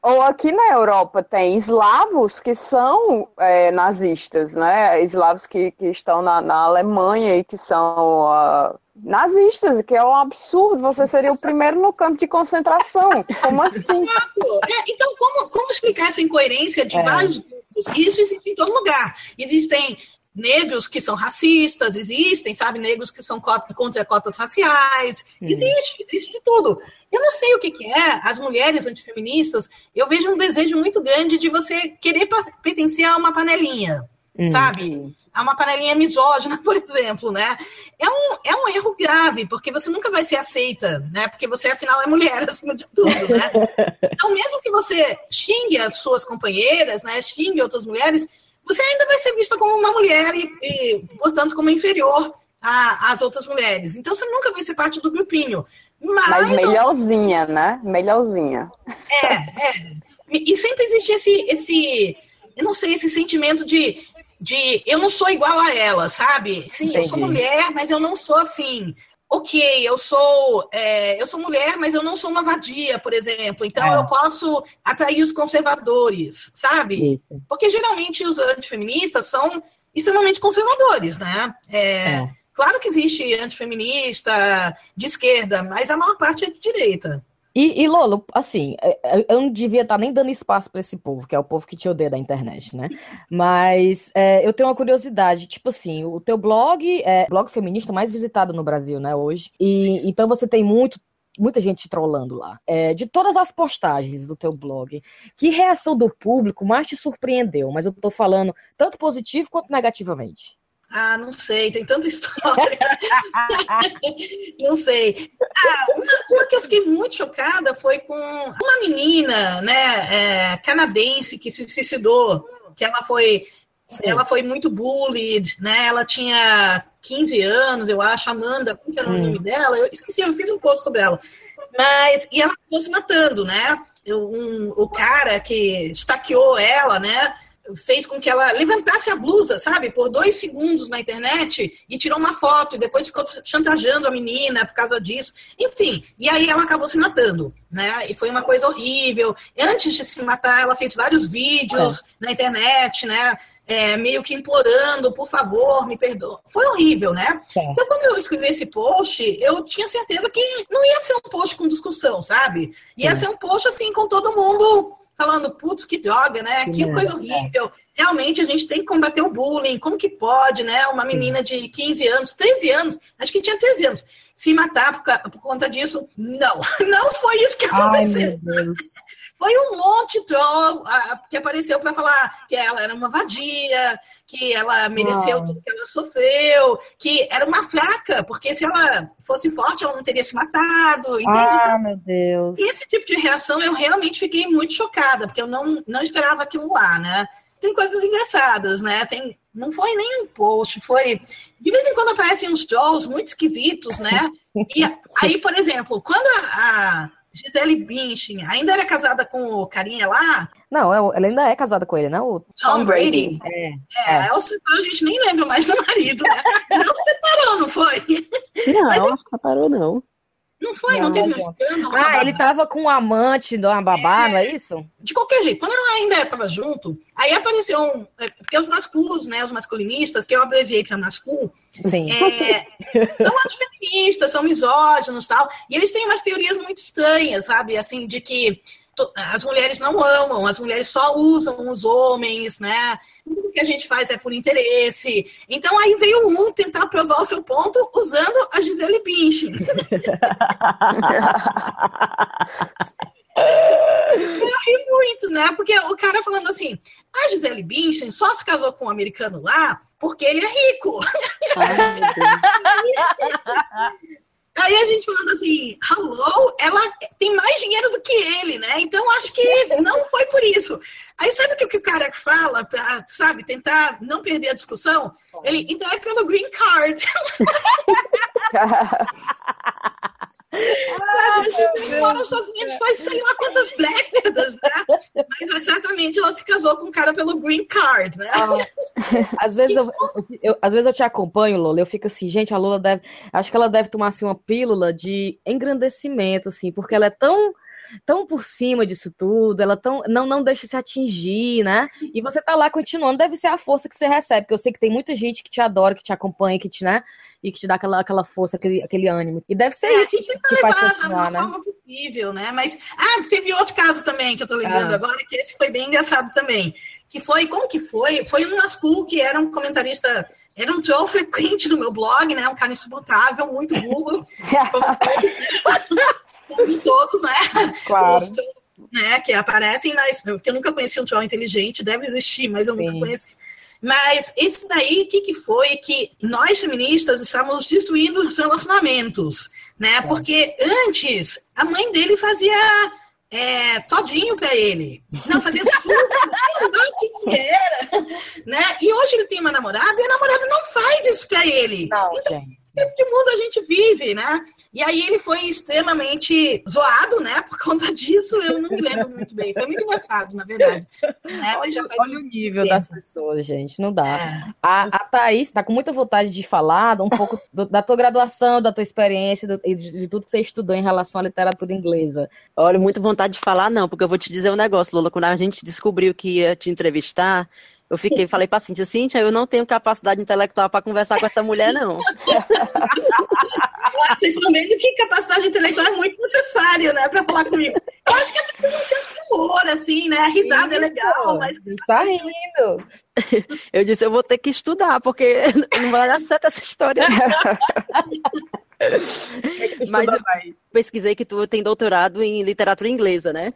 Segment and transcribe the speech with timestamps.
[0.02, 5.02] ou, aqui na Europa tem eslavos que são é, nazistas, né?
[5.02, 10.14] Eslavos que, que estão na, na Alemanha e que são uh, nazistas, que é um
[10.14, 10.80] absurdo.
[10.82, 13.10] Você seria o primeiro no campo de concentração.
[13.42, 14.02] Como assim?
[14.02, 17.02] É, então, como, como explicar essa incoerência de é.
[17.02, 17.86] vários grupos?
[17.96, 19.14] Isso existe em todo lugar.
[19.38, 19.98] Existem
[20.36, 23.40] negros que são racistas, existem, sabe, negros que são
[23.74, 25.46] contra cotas raciais, hum.
[25.48, 26.78] existe, existe de tudo.
[27.10, 31.00] Eu não sei o que, que, é, as mulheres antifeministas, eu vejo um desejo muito
[31.02, 32.28] grande de você querer
[32.62, 34.04] pertencer a uma panelinha,
[34.38, 34.46] hum.
[34.46, 35.16] sabe?
[35.36, 37.56] A uma panelinha misógina, por exemplo, né?
[37.98, 41.28] É um, é um erro grave, porque você nunca vai ser aceita, né?
[41.28, 43.50] Porque você, afinal, é mulher, acima de tudo, né?
[44.10, 47.20] Então, mesmo que você xingue as suas companheiras, né?
[47.20, 48.26] Xingue outras mulheres,
[48.64, 53.46] você ainda vai ser vista como uma mulher e, e portanto, como inferior as outras
[53.46, 53.94] mulheres.
[53.94, 55.64] Então você nunca vai ser parte do grupinho.
[56.00, 57.80] Mas, Mas melhorzinha, né?
[57.84, 58.70] Melhorzinha.
[59.22, 59.96] É, é.
[60.28, 62.16] E sempre existe esse, esse,
[62.56, 64.08] eu não sei, esse sentimento de,
[64.40, 66.66] de eu não sou igual a ela, sabe?
[66.68, 66.98] Sim, Entendi.
[66.98, 68.94] eu sou mulher, mas eu não sou assim.
[69.28, 73.66] Ok, eu sou é, eu sou mulher, mas eu não sou uma vadia, por exemplo.
[73.66, 73.96] Então é.
[73.96, 77.14] eu posso atrair os conservadores, sabe?
[77.14, 77.42] Isso.
[77.48, 79.62] Porque geralmente os antifeministas são
[79.94, 81.54] extremamente conservadores, né?
[81.68, 82.30] É, é.
[82.52, 84.32] Claro que existe antifeminista
[84.96, 87.24] de esquerda, mas a maior parte é de direita.
[87.56, 90.98] E, e, Lolo, assim, é, é, eu não devia estar nem dando espaço para esse
[90.98, 92.90] povo, que é o povo que te odeia da internet, né?
[93.30, 97.94] Mas é, eu tenho uma curiosidade, tipo assim, o teu blog é o blog feminista
[97.94, 99.52] mais visitado no Brasil, né, hoje.
[99.58, 101.00] E então você tem muito
[101.38, 102.58] muita gente trolando lá.
[102.66, 105.02] É, de todas as postagens do teu blog,
[105.38, 107.70] que reação do público mais te surpreendeu?
[107.72, 110.55] Mas eu tô falando tanto positivo quanto negativamente.
[110.90, 112.78] Ah, não sei, tem tanta história.
[114.60, 115.32] não sei.
[115.40, 121.38] Ah, uma, uma, que eu fiquei muito chocada foi com uma menina, né, é, canadense
[121.38, 123.46] que se suicidou, que ela foi,
[124.02, 125.86] ela foi muito bullied, né?
[125.86, 129.22] Ela tinha 15 anos, eu acho, Amanda, como que era o hum.
[129.22, 129.76] nome dela?
[129.76, 131.20] Eu esqueci, eu fiz um post sobre ela.
[131.76, 133.78] Mas, e ela acabou se matando, né?
[134.04, 137.34] Eu, um, o cara que estaqueou ela, né?
[137.74, 142.18] Fez com que ela levantasse a blusa, sabe, por dois segundos na internet e tirou
[142.18, 145.32] uma foto e depois ficou chantageando a menina por causa disso.
[145.58, 148.06] Enfim, e aí ela acabou se matando, né?
[148.08, 149.34] E foi uma coisa horrível.
[149.58, 152.02] Antes de se matar, ela fez vários vídeos é.
[152.20, 153.36] na internet, né?
[153.66, 156.40] É, meio que implorando, por favor, me perdoa.
[156.46, 157.40] Foi horrível, né?
[157.56, 157.72] É.
[157.72, 161.56] Então, quando eu escrevi esse post, eu tinha certeza que não ia ser um post
[161.56, 162.72] com discussão, sabe?
[162.96, 166.66] Ia ser um post assim com todo mundo falando, putz, que droga, né?
[166.66, 167.72] Que coisa horrível.
[167.94, 169.78] Realmente a gente tem que combater o bullying.
[169.78, 170.86] Como que pode, né?
[170.88, 175.30] Uma menina de 15 anos, 13 anos, acho que tinha 13 anos, se matar por,
[175.30, 176.06] por conta disso?
[176.16, 178.38] Não, não foi isso que aconteceu.
[178.46, 178.66] Ai,
[179.38, 180.84] foi um monte de troll
[181.28, 185.86] que apareceu para falar que ela era uma vadia, que ela mereceu tudo que ela
[185.86, 191.20] sofreu, que era uma fraca, porque se ela fosse forte, ela não teria se matado.
[191.20, 191.56] Entende?
[191.60, 192.58] Ah, meu Deus.
[192.58, 196.72] Esse tipo de reação eu realmente fiquei muito chocada, porque eu não, não esperava aquilo
[196.72, 197.26] lá, né?
[197.60, 199.04] Tem coisas engraçadas, né?
[199.06, 201.20] Tem, não foi nem um post, foi.
[201.60, 204.30] De vez em quando aparecem uns trolls muito esquisitos, né?
[204.54, 204.82] E
[205.20, 210.48] aí, por exemplo, quando a, a Gisele Bündchen ainda era casada com o carinha lá?
[210.70, 212.18] Não, é ela ainda é casada com ele, né?
[212.18, 213.38] O Tom, Tom Brady.
[213.44, 213.74] É, é,
[214.06, 214.26] é.
[214.28, 216.42] Ela separou, a gente nem lembra mais do marido, né?
[216.70, 218.28] Ela separou, não foi?
[218.66, 220.02] Não, Mas, acho que separou, não.
[220.66, 221.94] Não foi, não, não teve um escândalo.
[221.94, 224.84] Ah, ele tava com o um amante do babá, é, não é isso?
[225.00, 228.06] De qualquer jeito, quando ela ainda estava junto, aí apareceu um.
[228.18, 229.44] É, porque os masculos, né?
[229.44, 231.52] Os masculinistas, que eu abreviei para mascul,
[231.84, 232.10] Sim.
[232.10, 232.66] É,
[233.22, 235.48] são antifeministas, são misóginos tal.
[235.70, 237.76] E eles têm umas teorias muito estranhas, sabe?
[237.76, 238.60] Assim, de que
[239.16, 242.98] as mulheres não amam, as mulheres só usam os homens, né?
[243.24, 245.30] Tudo que a gente faz é por interesse.
[245.48, 249.54] Então aí veio um tentar provar o seu ponto usando a Gisele Bündchen.
[253.36, 255.52] Eu ri muito, né?
[255.54, 256.78] Porque o cara falando assim,
[257.14, 261.00] a Gisele Bündchen só se casou com um americano lá porque ele é rico.
[261.56, 262.00] Ai,
[264.58, 266.80] Aí a gente falando assim, hello, ela
[267.18, 268.80] tem mais dinheiro do que ele, né?
[268.80, 270.80] Então acho que não foi por isso.
[271.18, 275.12] Aí sabe o que o cara fala, pra, sabe, tentar não perder a discussão?
[275.44, 277.04] Ele, então é pelo green card.
[282.00, 284.70] Mora nos Estados Unidos faz sei lá quantas décadas, né?
[285.52, 288.28] Mas certamente ela se casou com um cara pelo green card, né?
[288.30, 288.56] Ah,
[289.38, 289.90] às, vezes eu,
[290.42, 293.02] eu, às vezes eu te acompanho, Lola, eu fico assim, gente, a Lola deve.
[293.32, 297.54] Acho que ela deve tomar assim, uma pílula de engrandecimento, assim, porque ela é tão
[298.04, 301.88] tão por cima disso tudo, ela tão, não, não deixa se atingir, né?
[302.14, 304.72] E você tá lá continuando, deve ser a força que você recebe, porque eu sei
[304.72, 307.02] que tem muita gente que te adora, que te acompanha, que te, né?
[307.42, 309.42] E que te dá aquela, aquela força, aquele, aquele ânimo.
[309.48, 311.38] E deve ser é, isso que, que faz continuar, né?
[311.38, 312.52] Forma possível, né?
[312.52, 314.96] Mas, ah, teve outro caso também que eu tô lembrando ah.
[314.96, 316.74] agora, que esse foi bem engraçado também.
[317.08, 318.24] Que foi, como que foi?
[318.24, 322.48] Foi um Mascu que era um comentarista era um troll frequente do meu blog, né?
[322.48, 324.26] Um cara insuportável, muito burro.
[326.48, 327.34] como todos, né?
[327.86, 328.16] Claro.
[328.16, 328.32] Os,
[328.92, 332.74] né, que aparecem, mas porque eu nunca conheci um troll inteligente, deve existir, mas eu
[332.74, 332.86] Sim.
[332.86, 333.36] nunca conheci.
[333.80, 335.76] Mas esse daí, o que, que foi?
[335.76, 340.00] Que nós feministas estávamos destruindo os relacionamentos, né?
[340.02, 340.56] Porque
[340.86, 342.56] antes a mãe dele fazia
[343.30, 345.02] é, todinho para ele.
[345.26, 345.94] Não, fazia super,
[346.62, 348.00] o que, que era,
[348.46, 348.62] né?
[348.80, 351.86] E hoje ele tem uma namorada e a namorada não faz isso para ele.
[351.88, 352.65] Não, então, gente.
[352.76, 354.44] Que tipo de mundo a gente vive, né?
[354.72, 357.42] E aí ele foi extremamente zoado, né?
[357.42, 359.52] Por conta disso, eu não me lembro muito bem.
[359.54, 360.86] Foi muito engraçado, na verdade.
[361.24, 361.52] Né?
[361.54, 362.74] Faz Olha o nível tempo.
[362.74, 363.80] das pessoas, gente.
[363.80, 364.06] Não dá.
[364.06, 364.44] É.
[364.62, 368.60] A, a Thaís tá com muita vontade de falar um pouco do- da tua graduação,
[368.60, 371.72] da tua experiência do- e de, de tudo que você estudou em relação à literatura
[371.72, 372.28] inglesa.
[372.56, 375.10] Olha, muito vontade de falar, não, porque eu vou te dizer um negócio, Lola.
[375.10, 377.48] Quando a gente descobriu que ia te entrevistar,
[377.88, 381.42] eu fiquei, falei pra Cíntia, Cíntia, eu não tenho capacidade intelectual para conversar com essa
[381.42, 381.98] mulher, não.
[384.18, 387.08] Vocês estão vendo que capacidade intelectual é muito necessária, né?
[387.08, 387.80] Pra falar comigo.
[388.06, 390.18] Eu acho que é tudo um senso de humor, assim, né?
[390.18, 392.86] A risada é legal, mas Tá rindo.
[393.72, 395.42] Eu disse, eu vou ter que estudar, porque
[395.80, 397.06] não vai dar certo essa história.
[399.88, 400.18] Mas eu
[400.70, 403.54] pesquisei que tu tem doutorado em literatura inglesa, né?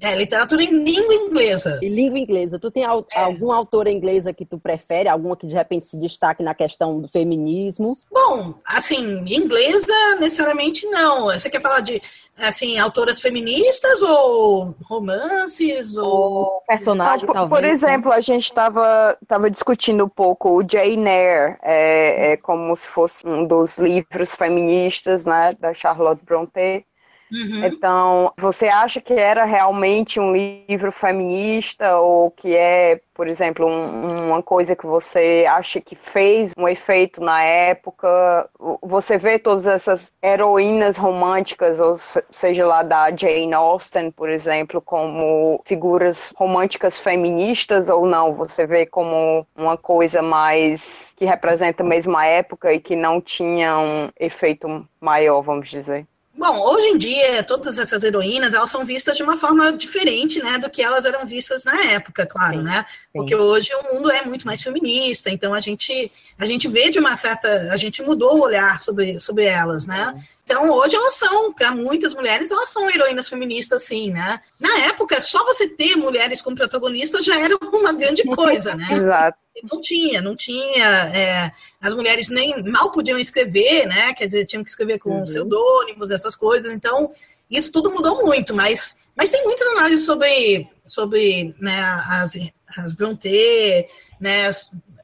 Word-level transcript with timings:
É 0.00 0.14
literatura 0.14 0.62
em 0.62 0.82
língua 0.84 1.14
inglesa. 1.14 1.78
E 1.82 1.88
língua 1.88 2.18
inglesa. 2.18 2.58
Tu 2.58 2.70
tem 2.70 2.84
al- 2.84 3.06
alguma 3.14 3.56
autora 3.56 3.90
inglesa 3.90 4.32
que 4.32 4.44
tu 4.46 4.58
prefere? 4.58 5.08
Alguma 5.08 5.36
que 5.36 5.46
de 5.46 5.54
repente 5.54 5.86
se 5.86 5.98
destaque 5.98 6.42
na 6.42 6.54
questão 6.54 7.00
do 7.00 7.08
feminismo? 7.08 7.96
Bom, 8.10 8.54
assim, 8.64 9.24
inglesa 9.26 9.92
necessariamente 10.18 10.86
não. 10.86 11.24
Você 11.26 11.50
quer 11.50 11.60
falar 11.60 11.80
de 11.80 12.00
assim, 12.36 12.78
autoras 12.78 13.20
feministas 13.20 14.00
ou 14.00 14.74
romances 14.88 15.94
ou 15.96 16.42
O 16.44 16.62
personagem, 16.66 17.26
por, 17.26 17.34
talvez. 17.34 17.60
por 17.60 17.68
exemplo, 17.68 18.12
a 18.12 18.20
gente 18.20 18.44
estava 18.44 19.16
tava 19.28 19.50
discutindo 19.50 20.04
um 20.04 20.08
pouco 20.08 20.48
o 20.58 20.62
Jane 20.66 21.06
Eyre, 21.08 21.56
é, 21.62 22.32
é 22.32 22.36
como 22.38 22.74
se 22.74 22.88
fosse 22.88 23.26
um 23.28 23.46
dos 23.46 23.76
livros 23.78 24.34
feministas, 24.34 25.26
né, 25.26 25.52
da 25.60 25.74
Charlotte 25.74 26.24
Brontë. 26.24 26.84
Uhum. 27.32 27.64
Então, 27.64 28.32
você 28.38 28.66
acha 28.68 29.00
que 29.00 29.12
era 29.12 29.44
realmente 29.44 30.18
um 30.18 30.32
livro 30.34 30.90
feminista 30.90 31.96
ou 31.98 32.30
que 32.30 32.56
é, 32.56 33.00
por 33.14 33.28
exemplo, 33.28 33.66
um- 33.66 34.28
uma 34.30 34.42
coisa 34.42 34.74
que 34.74 34.86
você 34.86 35.44
acha 35.48 35.80
que 35.80 35.94
fez 35.94 36.52
um 36.58 36.66
efeito 36.66 37.20
na 37.20 37.42
época? 37.42 38.48
Você 38.82 39.16
vê 39.18 39.38
todas 39.38 39.66
essas 39.66 40.10
heroínas 40.22 40.96
românticas, 40.96 41.78
ou 41.78 41.96
se- 41.98 42.24
seja 42.30 42.66
lá 42.66 42.82
da 42.82 43.10
Jane 43.14 43.52
Austen, 43.54 44.10
por 44.10 44.28
exemplo, 44.28 44.80
como 44.80 45.62
figuras 45.66 46.32
românticas 46.36 46.98
feministas 46.98 47.88
ou 47.88 48.06
não? 48.06 48.34
Você 48.34 48.66
vê 48.66 48.86
como 48.86 49.46
uma 49.54 49.76
coisa 49.76 50.22
mais 50.22 51.12
que 51.16 51.24
representa 51.26 51.84
mesmo 51.84 52.16
a 52.16 52.24
época 52.26 52.72
e 52.72 52.80
que 52.80 52.96
não 52.96 53.20
tinha 53.20 53.78
um 53.78 54.08
efeito 54.18 54.66
maior, 55.00 55.42
vamos 55.42 55.68
dizer? 55.68 56.06
Bom, 56.36 56.58
hoje 56.58 56.86
em 56.86 56.96
dia, 56.96 57.42
todas 57.42 57.76
essas 57.76 58.02
heroínas, 58.02 58.54
elas 58.54 58.70
são 58.70 58.84
vistas 58.84 59.16
de 59.16 59.22
uma 59.22 59.36
forma 59.36 59.72
diferente, 59.72 60.42
né, 60.42 60.58
do 60.58 60.70
que 60.70 60.80
elas 60.80 61.04
eram 61.04 61.26
vistas 61.26 61.64
na 61.64 61.84
época, 61.86 62.24
claro, 62.24 62.62
né? 62.62 62.86
Porque 63.12 63.34
hoje 63.34 63.70
o 63.74 63.94
mundo 63.94 64.10
é 64.10 64.24
muito 64.24 64.46
mais 64.46 64.62
feminista, 64.62 65.28
então 65.28 65.52
a 65.52 65.60
gente, 65.60 66.10
a 66.38 66.46
gente 66.46 66.66
vê 66.66 66.88
de 66.88 66.98
uma 66.98 67.16
certa, 67.16 67.72
a 67.72 67.76
gente 67.76 68.02
mudou 68.02 68.38
o 68.38 68.42
olhar 68.42 68.80
sobre, 68.80 69.20
sobre 69.20 69.44
elas, 69.44 69.86
né? 69.86 70.14
Então, 70.44 70.68
hoje 70.70 70.96
elas 70.96 71.14
são, 71.14 71.52
para 71.52 71.70
muitas 71.72 72.12
mulheres, 72.12 72.50
elas 72.50 72.70
são 72.70 72.90
heroínas 72.90 73.28
feministas, 73.28 73.84
sim, 73.84 74.10
né? 74.10 74.40
Na 74.58 74.78
época, 74.86 75.20
só 75.20 75.44
você 75.44 75.68
ter 75.68 75.94
mulheres 75.94 76.42
como 76.42 76.56
protagonistas 76.56 77.24
já 77.24 77.38
era 77.38 77.56
uma 77.72 77.92
grande 77.92 78.24
coisa, 78.34 78.74
né? 78.74 78.88
Exato. 78.90 79.38
Não 79.70 79.80
tinha, 79.80 80.22
não 80.22 80.36
tinha. 80.36 81.10
é, 81.14 81.52
as 81.80 81.94
mulheres 81.94 82.28
nem 82.28 82.62
mal 82.62 82.90
podiam 82.90 83.18
escrever, 83.18 83.86
né? 83.86 84.12
Quer 84.14 84.26
dizer, 84.26 84.46
tinham 84.46 84.62
que 84.62 84.70
escrever 84.70 84.98
com 84.98 85.22
pseudônimos, 85.22 86.10
essas 86.10 86.36
coisas. 86.36 86.72
Então, 86.72 87.12
isso 87.50 87.72
tudo 87.72 87.90
mudou 87.90 88.24
muito, 88.24 88.54
mas, 88.54 88.98
mas 89.16 89.30
tem 89.30 89.42
muitas 89.44 89.66
análises 89.68 90.06
sobre, 90.06 90.68
sobre 90.86 91.54
né, 91.58 91.80
as, 92.08 92.38
as 92.78 92.94
Brontë, 92.94 93.88
né, 94.20 94.50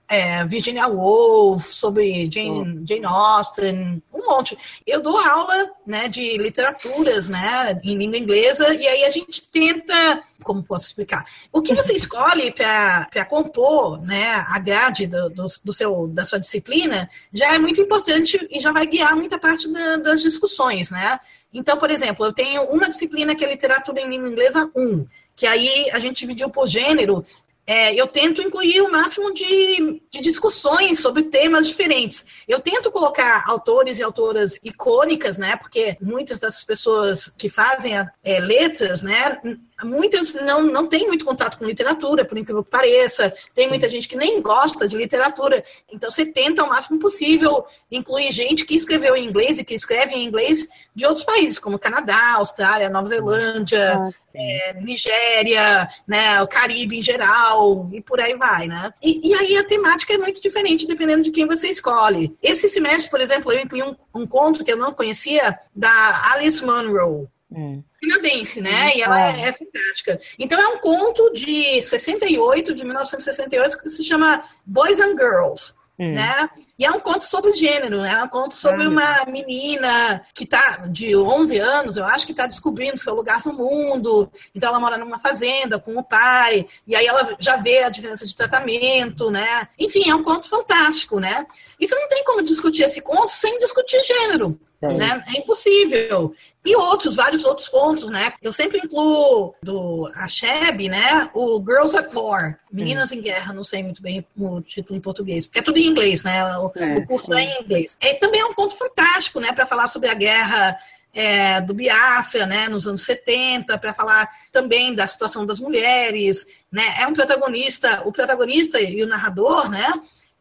é, 0.08 0.44
Virginia 0.44 0.86
Woolf, 0.86 1.66
sobre 1.72 2.30
Jane, 2.30 2.82
Jane 2.86 3.04
Austen, 3.04 4.02
um 4.12 4.26
monte. 4.26 4.56
Eu 4.86 5.00
dou 5.00 5.18
aula 5.18 5.70
né, 5.86 6.08
de 6.08 6.36
literaturas 6.36 7.28
né, 7.28 7.80
em 7.82 7.96
língua 7.96 8.18
inglesa 8.18 8.72
e 8.74 8.86
aí 8.86 9.04
a 9.04 9.10
gente 9.10 9.48
tenta, 9.48 10.22
como 10.42 10.62
posso 10.62 10.86
explicar? 10.86 11.24
O 11.52 11.60
que 11.60 11.74
você 11.74 11.92
escolhe 11.96 12.52
para 12.52 13.24
compor 13.28 14.00
né, 14.02 14.44
a 14.48 14.58
grade 14.58 15.06
do, 15.06 15.28
do, 15.28 15.46
do 15.64 15.72
seu, 15.72 16.06
da 16.08 16.24
sua 16.24 16.38
disciplina 16.38 17.10
já 17.32 17.54
é 17.54 17.58
muito 17.58 17.80
importante 17.80 18.46
e 18.50 18.60
já 18.60 18.72
vai 18.72 18.86
guiar 18.86 19.16
muita 19.16 19.38
parte 19.38 19.70
da- 19.72 19.96
das 19.96 20.20
discussões, 20.22 20.90
né? 20.90 21.18
Então, 21.52 21.78
por 21.78 21.90
exemplo, 21.90 22.26
eu 22.26 22.32
tenho 22.32 22.62
uma 22.64 22.88
disciplina 22.88 23.34
que 23.34 23.44
é 23.44 23.48
literatura 23.48 24.00
em 24.00 24.10
língua 24.10 24.28
inglesa 24.28 24.70
1, 24.76 25.06
que 25.34 25.46
aí 25.46 25.90
a 25.90 25.98
gente 25.98 26.18
dividiu 26.18 26.50
por 26.50 26.66
gênero. 26.66 27.24
É, 27.66 27.92
eu 27.94 28.06
tento 28.06 28.40
incluir 28.40 28.80
o 28.80 28.90
máximo 28.92 29.34
de, 29.34 30.00
de 30.10 30.20
discussões 30.20 31.00
sobre 31.00 31.24
temas 31.24 31.66
diferentes. 31.66 32.24
Eu 32.46 32.60
tento 32.60 32.92
colocar 32.92 33.42
autores 33.46 33.98
e 33.98 34.02
autoras 34.04 34.60
icônicas, 34.62 35.36
né? 35.36 35.56
Porque 35.56 35.96
muitas 36.00 36.38
dessas 36.38 36.62
pessoas 36.62 37.28
que 37.36 37.50
fazem 37.50 37.98
a- 37.98 38.08
é, 38.22 38.38
letras, 38.38 39.02
né? 39.02 39.40
Muitas 39.84 40.32
não, 40.34 40.62
não 40.62 40.86
têm 40.86 41.06
muito 41.06 41.24
contato 41.24 41.58
com 41.58 41.64
literatura, 41.64 42.24
por 42.24 42.38
incrível 42.38 42.64
que 42.64 42.70
pareça. 42.70 43.32
Tem 43.54 43.68
muita 43.68 43.88
gente 43.88 44.08
que 44.08 44.16
nem 44.16 44.40
gosta 44.40 44.88
de 44.88 44.96
literatura. 44.96 45.62
Então, 45.92 46.10
você 46.10 46.24
tenta 46.24 46.62
ao 46.62 46.68
máximo 46.68 46.98
possível 46.98 47.64
incluir 47.90 48.30
gente 48.30 48.64
que 48.64 48.74
escreveu 48.74 49.14
em 49.14 49.26
inglês 49.26 49.58
e 49.58 49.64
que 49.64 49.74
escreve 49.74 50.14
em 50.14 50.24
inglês 50.24 50.68
de 50.94 51.04
outros 51.04 51.26
países, 51.26 51.58
como 51.58 51.78
Canadá, 51.78 52.36
Austrália, 52.36 52.88
Nova 52.88 53.06
Zelândia, 53.06 53.98
é, 54.34 54.72
Nigéria, 54.80 55.86
né, 56.06 56.40
o 56.40 56.48
Caribe 56.48 56.96
em 56.96 57.02
geral, 57.02 57.90
e 57.92 58.00
por 58.00 58.18
aí 58.18 58.34
vai, 58.34 58.66
né? 58.66 58.90
E, 59.02 59.28
e 59.28 59.34
aí 59.34 59.58
a 59.58 59.64
temática 59.64 60.14
é 60.14 60.18
muito 60.18 60.40
diferente 60.40 60.86
dependendo 60.86 61.22
de 61.22 61.30
quem 61.30 61.46
você 61.46 61.68
escolhe. 61.68 62.34
Esse 62.42 62.66
semestre, 62.66 63.10
por 63.10 63.20
exemplo, 63.20 63.52
eu 63.52 63.60
incluí 63.60 63.82
um, 63.82 63.94
um 64.14 64.26
conto 64.26 64.64
que 64.64 64.72
eu 64.72 64.76
não 64.78 64.94
conhecia, 64.94 65.58
da 65.74 66.32
Alice 66.32 66.64
Munro. 66.64 67.28
Hum. 67.52 67.82
Canadense, 68.08 68.60
né? 68.60 68.96
E 68.96 69.02
ela 69.02 69.32
é, 69.32 69.48
é 69.48 69.52
fantástica. 69.52 70.20
Então 70.38 70.60
é 70.60 70.68
um 70.68 70.78
conto 70.78 71.32
de 71.32 71.80
68, 71.82 72.74
de 72.74 72.84
1968, 72.84 73.78
que 73.78 73.88
se 73.88 74.04
chama 74.04 74.44
Boys 74.64 75.00
and 75.00 75.16
Girls. 75.16 75.74
Né? 75.98 76.50
E 76.78 76.84
é 76.84 76.90
um 76.90 77.00
conto 77.00 77.24
sobre 77.24 77.52
gênero, 77.52 78.02
né? 78.02 78.12
É 78.12 78.22
um 78.22 78.28
conto 78.28 78.54
sobre 78.54 78.86
uma 78.86 79.24
menina 79.24 80.22
que 80.34 80.44
tá 80.44 80.84
de 80.86 81.16
11 81.16 81.58
anos, 81.58 81.96
eu 81.96 82.04
acho 82.04 82.26
que 82.26 82.34
tá 82.34 82.46
descobrindo 82.46 82.98
seu 82.98 83.14
lugar 83.14 83.42
no 83.46 83.54
mundo. 83.54 84.30
Então 84.54 84.68
ela 84.68 84.78
mora 84.78 84.98
numa 84.98 85.18
fazenda 85.18 85.78
com 85.78 85.96
o 85.96 86.04
pai, 86.04 86.66
e 86.86 86.94
aí 86.94 87.06
ela 87.06 87.34
já 87.38 87.56
vê 87.56 87.78
a 87.82 87.88
diferença 87.88 88.26
de 88.26 88.36
tratamento, 88.36 89.30
né? 89.30 89.68
Enfim, 89.78 90.10
é 90.10 90.14
um 90.14 90.22
conto 90.22 90.46
fantástico, 90.50 91.18
né? 91.18 91.46
E 91.80 91.88
você 91.88 91.94
não 91.94 92.08
tem 92.10 92.22
como 92.24 92.42
discutir 92.42 92.82
esse 92.82 93.00
conto 93.00 93.30
sem 93.30 93.58
discutir 93.58 94.04
gênero. 94.04 94.60
Né? 94.82 95.24
É 95.28 95.38
impossível. 95.38 96.34
E 96.64 96.76
outros, 96.76 97.16
vários 97.16 97.44
outros 97.44 97.68
contos, 97.68 98.10
né? 98.10 98.32
Eu 98.42 98.52
sempre 98.52 98.78
incluo 98.78 99.54
do 99.62 100.10
Achebe, 100.14 100.88
né? 100.88 101.30
O 101.32 101.62
Girls 101.64 101.96
at 101.96 102.12
War, 102.12 102.58
Meninas 102.70 103.10
em 103.10 103.20
Guerra, 103.20 103.54
não 103.54 103.64
sei 103.64 103.82
muito 103.82 104.02
bem 104.02 104.24
o 104.36 104.60
título 104.60 104.96
em 104.96 105.00
português, 105.00 105.46
porque 105.46 105.60
é 105.60 105.62
tudo 105.62 105.78
em 105.78 105.86
inglês, 105.86 106.22
né? 106.22 106.44
O, 106.58 106.70
É, 106.76 106.94
o 106.96 107.06
curso 107.06 107.32
é 107.32 107.42
em 107.42 107.62
inglês. 107.62 107.96
É, 108.00 108.14
também 108.14 108.40
é 108.40 108.44
um 108.44 108.54
conto 108.54 108.76
fantástico, 108.76 109.40
né? 109.40 109.52
Para 109.52 109.66
falar 109.66 109.88
sobre 109.88 110.08
a 110.08 110.14
guerra 110.14 110.76
é, 111.14 111.60
do 111.62 111.72
Biafra, 111.72 112.46
né? 112.46 112.68
Nos 112.68 112.86
anos 112.86 113.02
70, 113.02 113.78
para 113.78 113.94
falar 113.94 114.28
também 114.52 114.94
da 114.94 115.06
situação 115.06 115.46
das 115.46 115.58
mulheres, 115.58 116.46
né? 116.70 116.96
É 117.00 117.06
um 117.06 117.14
protagonista, 117.14 118.02
o 118.04 118.12
protagonista 118.12 118.78
e 118.80 119.02
o 119.02 119.06
narrador, 119.06 119.70
né? 119.70 119.90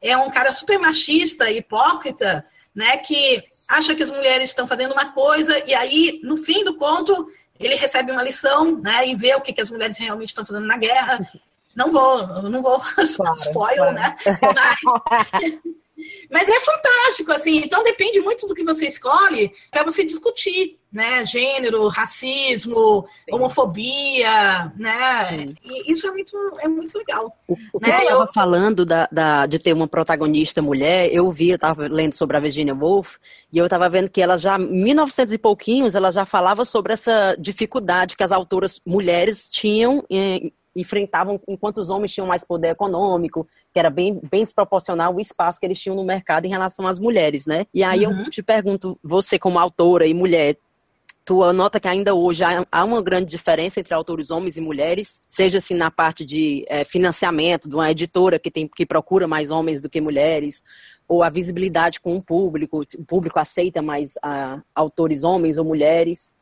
É 0.01 0.17
um 0.17 0.29
cara 0.29 0.51
super 0.51 0.77
machista, 0.77 1.49
hipócrita, 1.49 2.45
né? 2.75 2.97
Que 2.97 3.43
acha 3.67 3.95
que 3.95 4.03
as 4.03 4.11
mulheres 4.11 4.49
estão 4.49 4.67
fazendo 4.67 4.93
uma 4.93 5.11
coisa 5.11 5.61
e 5.65 5.73
aí, 5.73 6.19
no 6.23 6.37
fim 6.37 6.63
do 6.63 6.75
conto, 6.75 7.27
ele 7.59 7.75
recebe 7.75 8.11
uma 8.11 8.23
lição, 8.23 8.77
né? 8.81 9.07
E 9.07 9.15
vê 9.15 9.35
o 9.35 9.41
que, 9.41 9.53
que 9.53 9.61
as 9.61 9.71
mulheres 9.71 9.97
realmente 9.97 10.29
estão 10.29 10.45
fazendo 10.45 10.67
na 10.67 10.77
guerra. 10.77 11.27
Não 11.75 11.91
vou, 11.91 12.27
não 12.43 12.61
vou 12.61 12.81
spoil, 12.97 13.77
claro. 13.77 13.93
né? 13.93 14.15
Mas, 14.53 15.59
Mas 16.29 16.47
é 16.47 16.59
fantástico, 16.59 17.31
assim. 17.31 17.57
Então 17.57 17.83
depende 17.83 18.19
muito 18.19 18.47
do 18.47 18.53
que 18.53 18.63
você 18.63 18.87
escolhe 18.87 19.51
para 19.71 19.83
você 19.83 20.03
discutir, 20.03 20.77
né? 20.91 21.25
Gênero, 21.25 21.87
racismo, 21.87 23.07
homofobia, 23.31 24.73
né? 24.77 25.53
E 25.63 25.91
isso 25.91 26.07
é 26.07 26.11
muito, 26.11 26.37
é 26.59 26.67
muito 26.67 26.97
legal. 26.97 27.31
O, 27.47 27.55
o 27.73 27.79
que 27.79 27.89
né? 27.89 27.97
eu 27.97 28.03
estava 28.03 28.27
falando 28.27 28.85
da, 28.85 29.07
da, 29.11 29.45
de 29.45 29.57
ter 29.57 29.73
uma 29.73 29.87
protagonista 29.87 30.61
mulher, 30.61 31.13
eu 31.13 31.31
vi, 31.31 31.49
eu 31.49 31.55
estava 31.55 31.87
lendo 31.87 32.13
sobre 32.13 32.35
a 32.35 32.41
Virginia 32.41 32.75
Woolf, 32.75 33.17
e 33.51 33.57
eu 33.57 33.65
estava 33.65 33.89
vendo 33.89 34.09
que 34.09 34.21
ela 34.21 34.37
já, 34.37 34.57
em 34.57 34.83
1900 34.83 35.33
e 35.33 35.37
pouquinhos, 35.37 35.95
ela 35.95 36.11
já 36.11 36.25
falava 36.25 36.65
sobre 36.65 36.93
essa 36.93 37.35
dificuldade 37.39 38.15
que 38.17 38.23
as 38.23 38.31
autoras 38.31 38.81
mulheres 38.85 39.49
tinham 39.49 40.03
em, 40.09 40.51
enfrentavam 40.75 41.39
enquanto 41.47 41.77
os 41.77 41.89
homens 41.89 42.13
tinham 42.13 42.27
mais 42.27 42.45
poder 42.45 42.69
econômico, 42.69 43.47
que 43.73 43.79
era 43.79 43.89
bem, 43.89 44.19
bem 44.29 44.43
desproporcional 44.43 45.15
o 45.15 45.19
espaço 45.19 45.59
que 45.59 45.65
eles 45.65 45.79
tinham 45.79 45.95
no 45.95 46.03
mercado 46.03 46.45
em 46.45 46.49
relação 46.49 46.87
às 46.87 46.99
mulheres, 46.99 47.45
né? 47.45 47.65
E 47.73 47.83
aí 47.83 48.05
uhum. 48.05 48.23
eu 48.25 48.29
te 48.29 48.43
pergunto, 48.43 48.99
você 49.03 49.39
como 49.39 49.57
autora 49.57 50.05
e 50.05 50.13
mulher, 50.13 50.57
tu 51.25 51.51
nota 51.53 51.79
que 51.79 51.87
ainda 51.87 52.13
hoje 52.13 52.43
há 52.71 52.83
uma 52.83 53.01
grande 53.01 53.25
diferença 53.25 53.79
entre 53.79 53.93
autores 53.93 54.29
homens 54.29 54.57
e 54.57 54.61
mulheres, 54.61 55.21
seja 55.27 55.57
assim 55.57 55.73
na 55.73 55.89
parte 55.89 56.23
de 56.23 56.63
é, 56.69 56.85
financiamento 56.85 57.67
de 57.67 57.75
uma 57.75 57.89
editora 57.89 58.37
que 58.37 58.51
tem 58.51 58.67
que 58.67 58.85
procura 58.85 59.27
mais 59.27 59.49
homens 59.49 59.81
do 59.81 59.89
que 59.89 59.99
mulheres, 59.99 60.63
ou 61.07 61.23
a 61.23 61.29
visibilidade 61.29 61.99
com 61.99 62.15
o 62.15 62.21
público, 62.21 62.83
o 62.97 63.03
público 63.03 63.39
aceita 63.39 63.81
mais 63.81 64.15
uh, 64.17 64.61
autores 64.73 65.23
homens 65.23 65.57
ou 65.57 65.65
mulheres. 65.65 66.35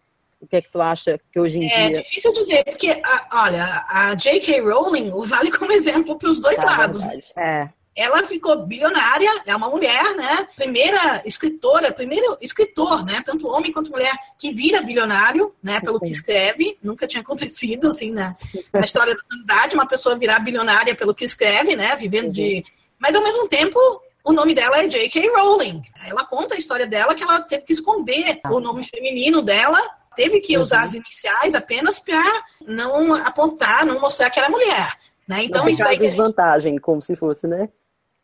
O 0.43 0.47
que 0.47 0.57
é 0.57 0.61
que 0.61 0.69
tu 0.69 0.81
acha 0.81 1.17
que 1.31 1.39
hoje 1.39 1.57
em 1.57 1.65
é 1.65 1.87
dia... 1.87 1.99
É 1.99 2.01
difícil 2.01 2.33
dizer, 2.33 2.65
porque, 2.65 3.01
a, 3.01 3.45
olha, 3.45 3.85
a 3.87 4.13
J.K. 4.13 4.59
Rowling 4.59 5.09
vale 5.25 5.49
como 5.49 5.71
exemplo 5.71 6.19
para 6.19 6.29
os 6.29 6.41
dois 6.41 6.59
é 6.59 6.65
lados. 6.65 7.05
Né? 7.05 7.21
É. 7.37 7.69
Ela 7.95 8.23
ficou 8.23 8.65
bilionária, 8.65 9.29
é 9.45 9.55
uma 9.55 9.69
mulher, 9.69 10.15
né? 10.15 10.45
Primeira 10.57 11.21
escritora, 11.25 11.93
primeiro 11.93 12.37
escritor, 12.41 13.05
né? 13.05 13.21
Tanto 13.23 13.47
homem 13.47 13.71
quanto 13.71 13.91
mulher 13.91 14.11
que 14.37 14.51
vira 14.51 14.81
bilionário, 14.81 15.55
né? 15.63 15.79
Pelo 15.79 15.99
Sim. 15.99 16.05
que 16.07 16.11
escreve. 16.11 16.77
Nunca 16.83 17.07
tinha 17.07 17.21
acontecido, 17.21 17.89
assim, 17.89 18.11
na, 18.11 18.35
na 18.73 18.81
história 18.81 19.15
da 19.15 19.21
humanidade, 19.23 19.75
uma 19.75 19.87
pessoa 19.87 20.17
virar 20.17 20.39
bilionária 20.39 20.93
pelo 20.93 21.15
que 21.15 21.23
escreve, 21.23 21.75
né? 21.75 21.95
Vivendo 21.95 22.25
uhum. 22.25 22.31
de... 22.33 22.65
Mas, 22.99 23.15
ao 23.15 23.23
mesmo 23.23 23.47
tempo, 23.47 23.79
o 24.25 24.33
nome 24.33 24.53
dela 24.53 24.83
é 24.83 24.87
J.K. 24.89 25.29
Rowling. 25.29 25.83
Ela 26.05 26.25
conta 26.25 26.55
a 26.55 26.57
história 26.57 26.87
dela 26.87 27.15
que 27.15 27.23
ela 27.23 27.39
teve 27.41 27.63
que 27.63 27.73
esconder 27.73 28.41
o 28.49 28.59
nome 28.59 28.83
feminino 28.83 29.41
dela 29.41 29.79
teve 30.15 30.39
que 30.39 30.57
usar 30.57 30.79
uhum. 30.79 30.83
as 30.83 30.93
iniciais 30.93 31.55
apenas 31.55 31.99
para 31.99 32.23
não 32.65 33.13
apontar, 33.15 33.85
não 33.85 33.99
mostrar 33.99 34.29
que 34.29 34.39
era 34.39 34.49
mulher. 34.49 34.93
Né? 35.27 35.43
Então, 35.43 35.67
isso 35.67 35.85
aí. 35.85 35.97
desvantagem, 35.97 36.77
como 36.77 37.01
se 37.01 37.15
fosse, 37.15 37.47
né? 37.47 37.69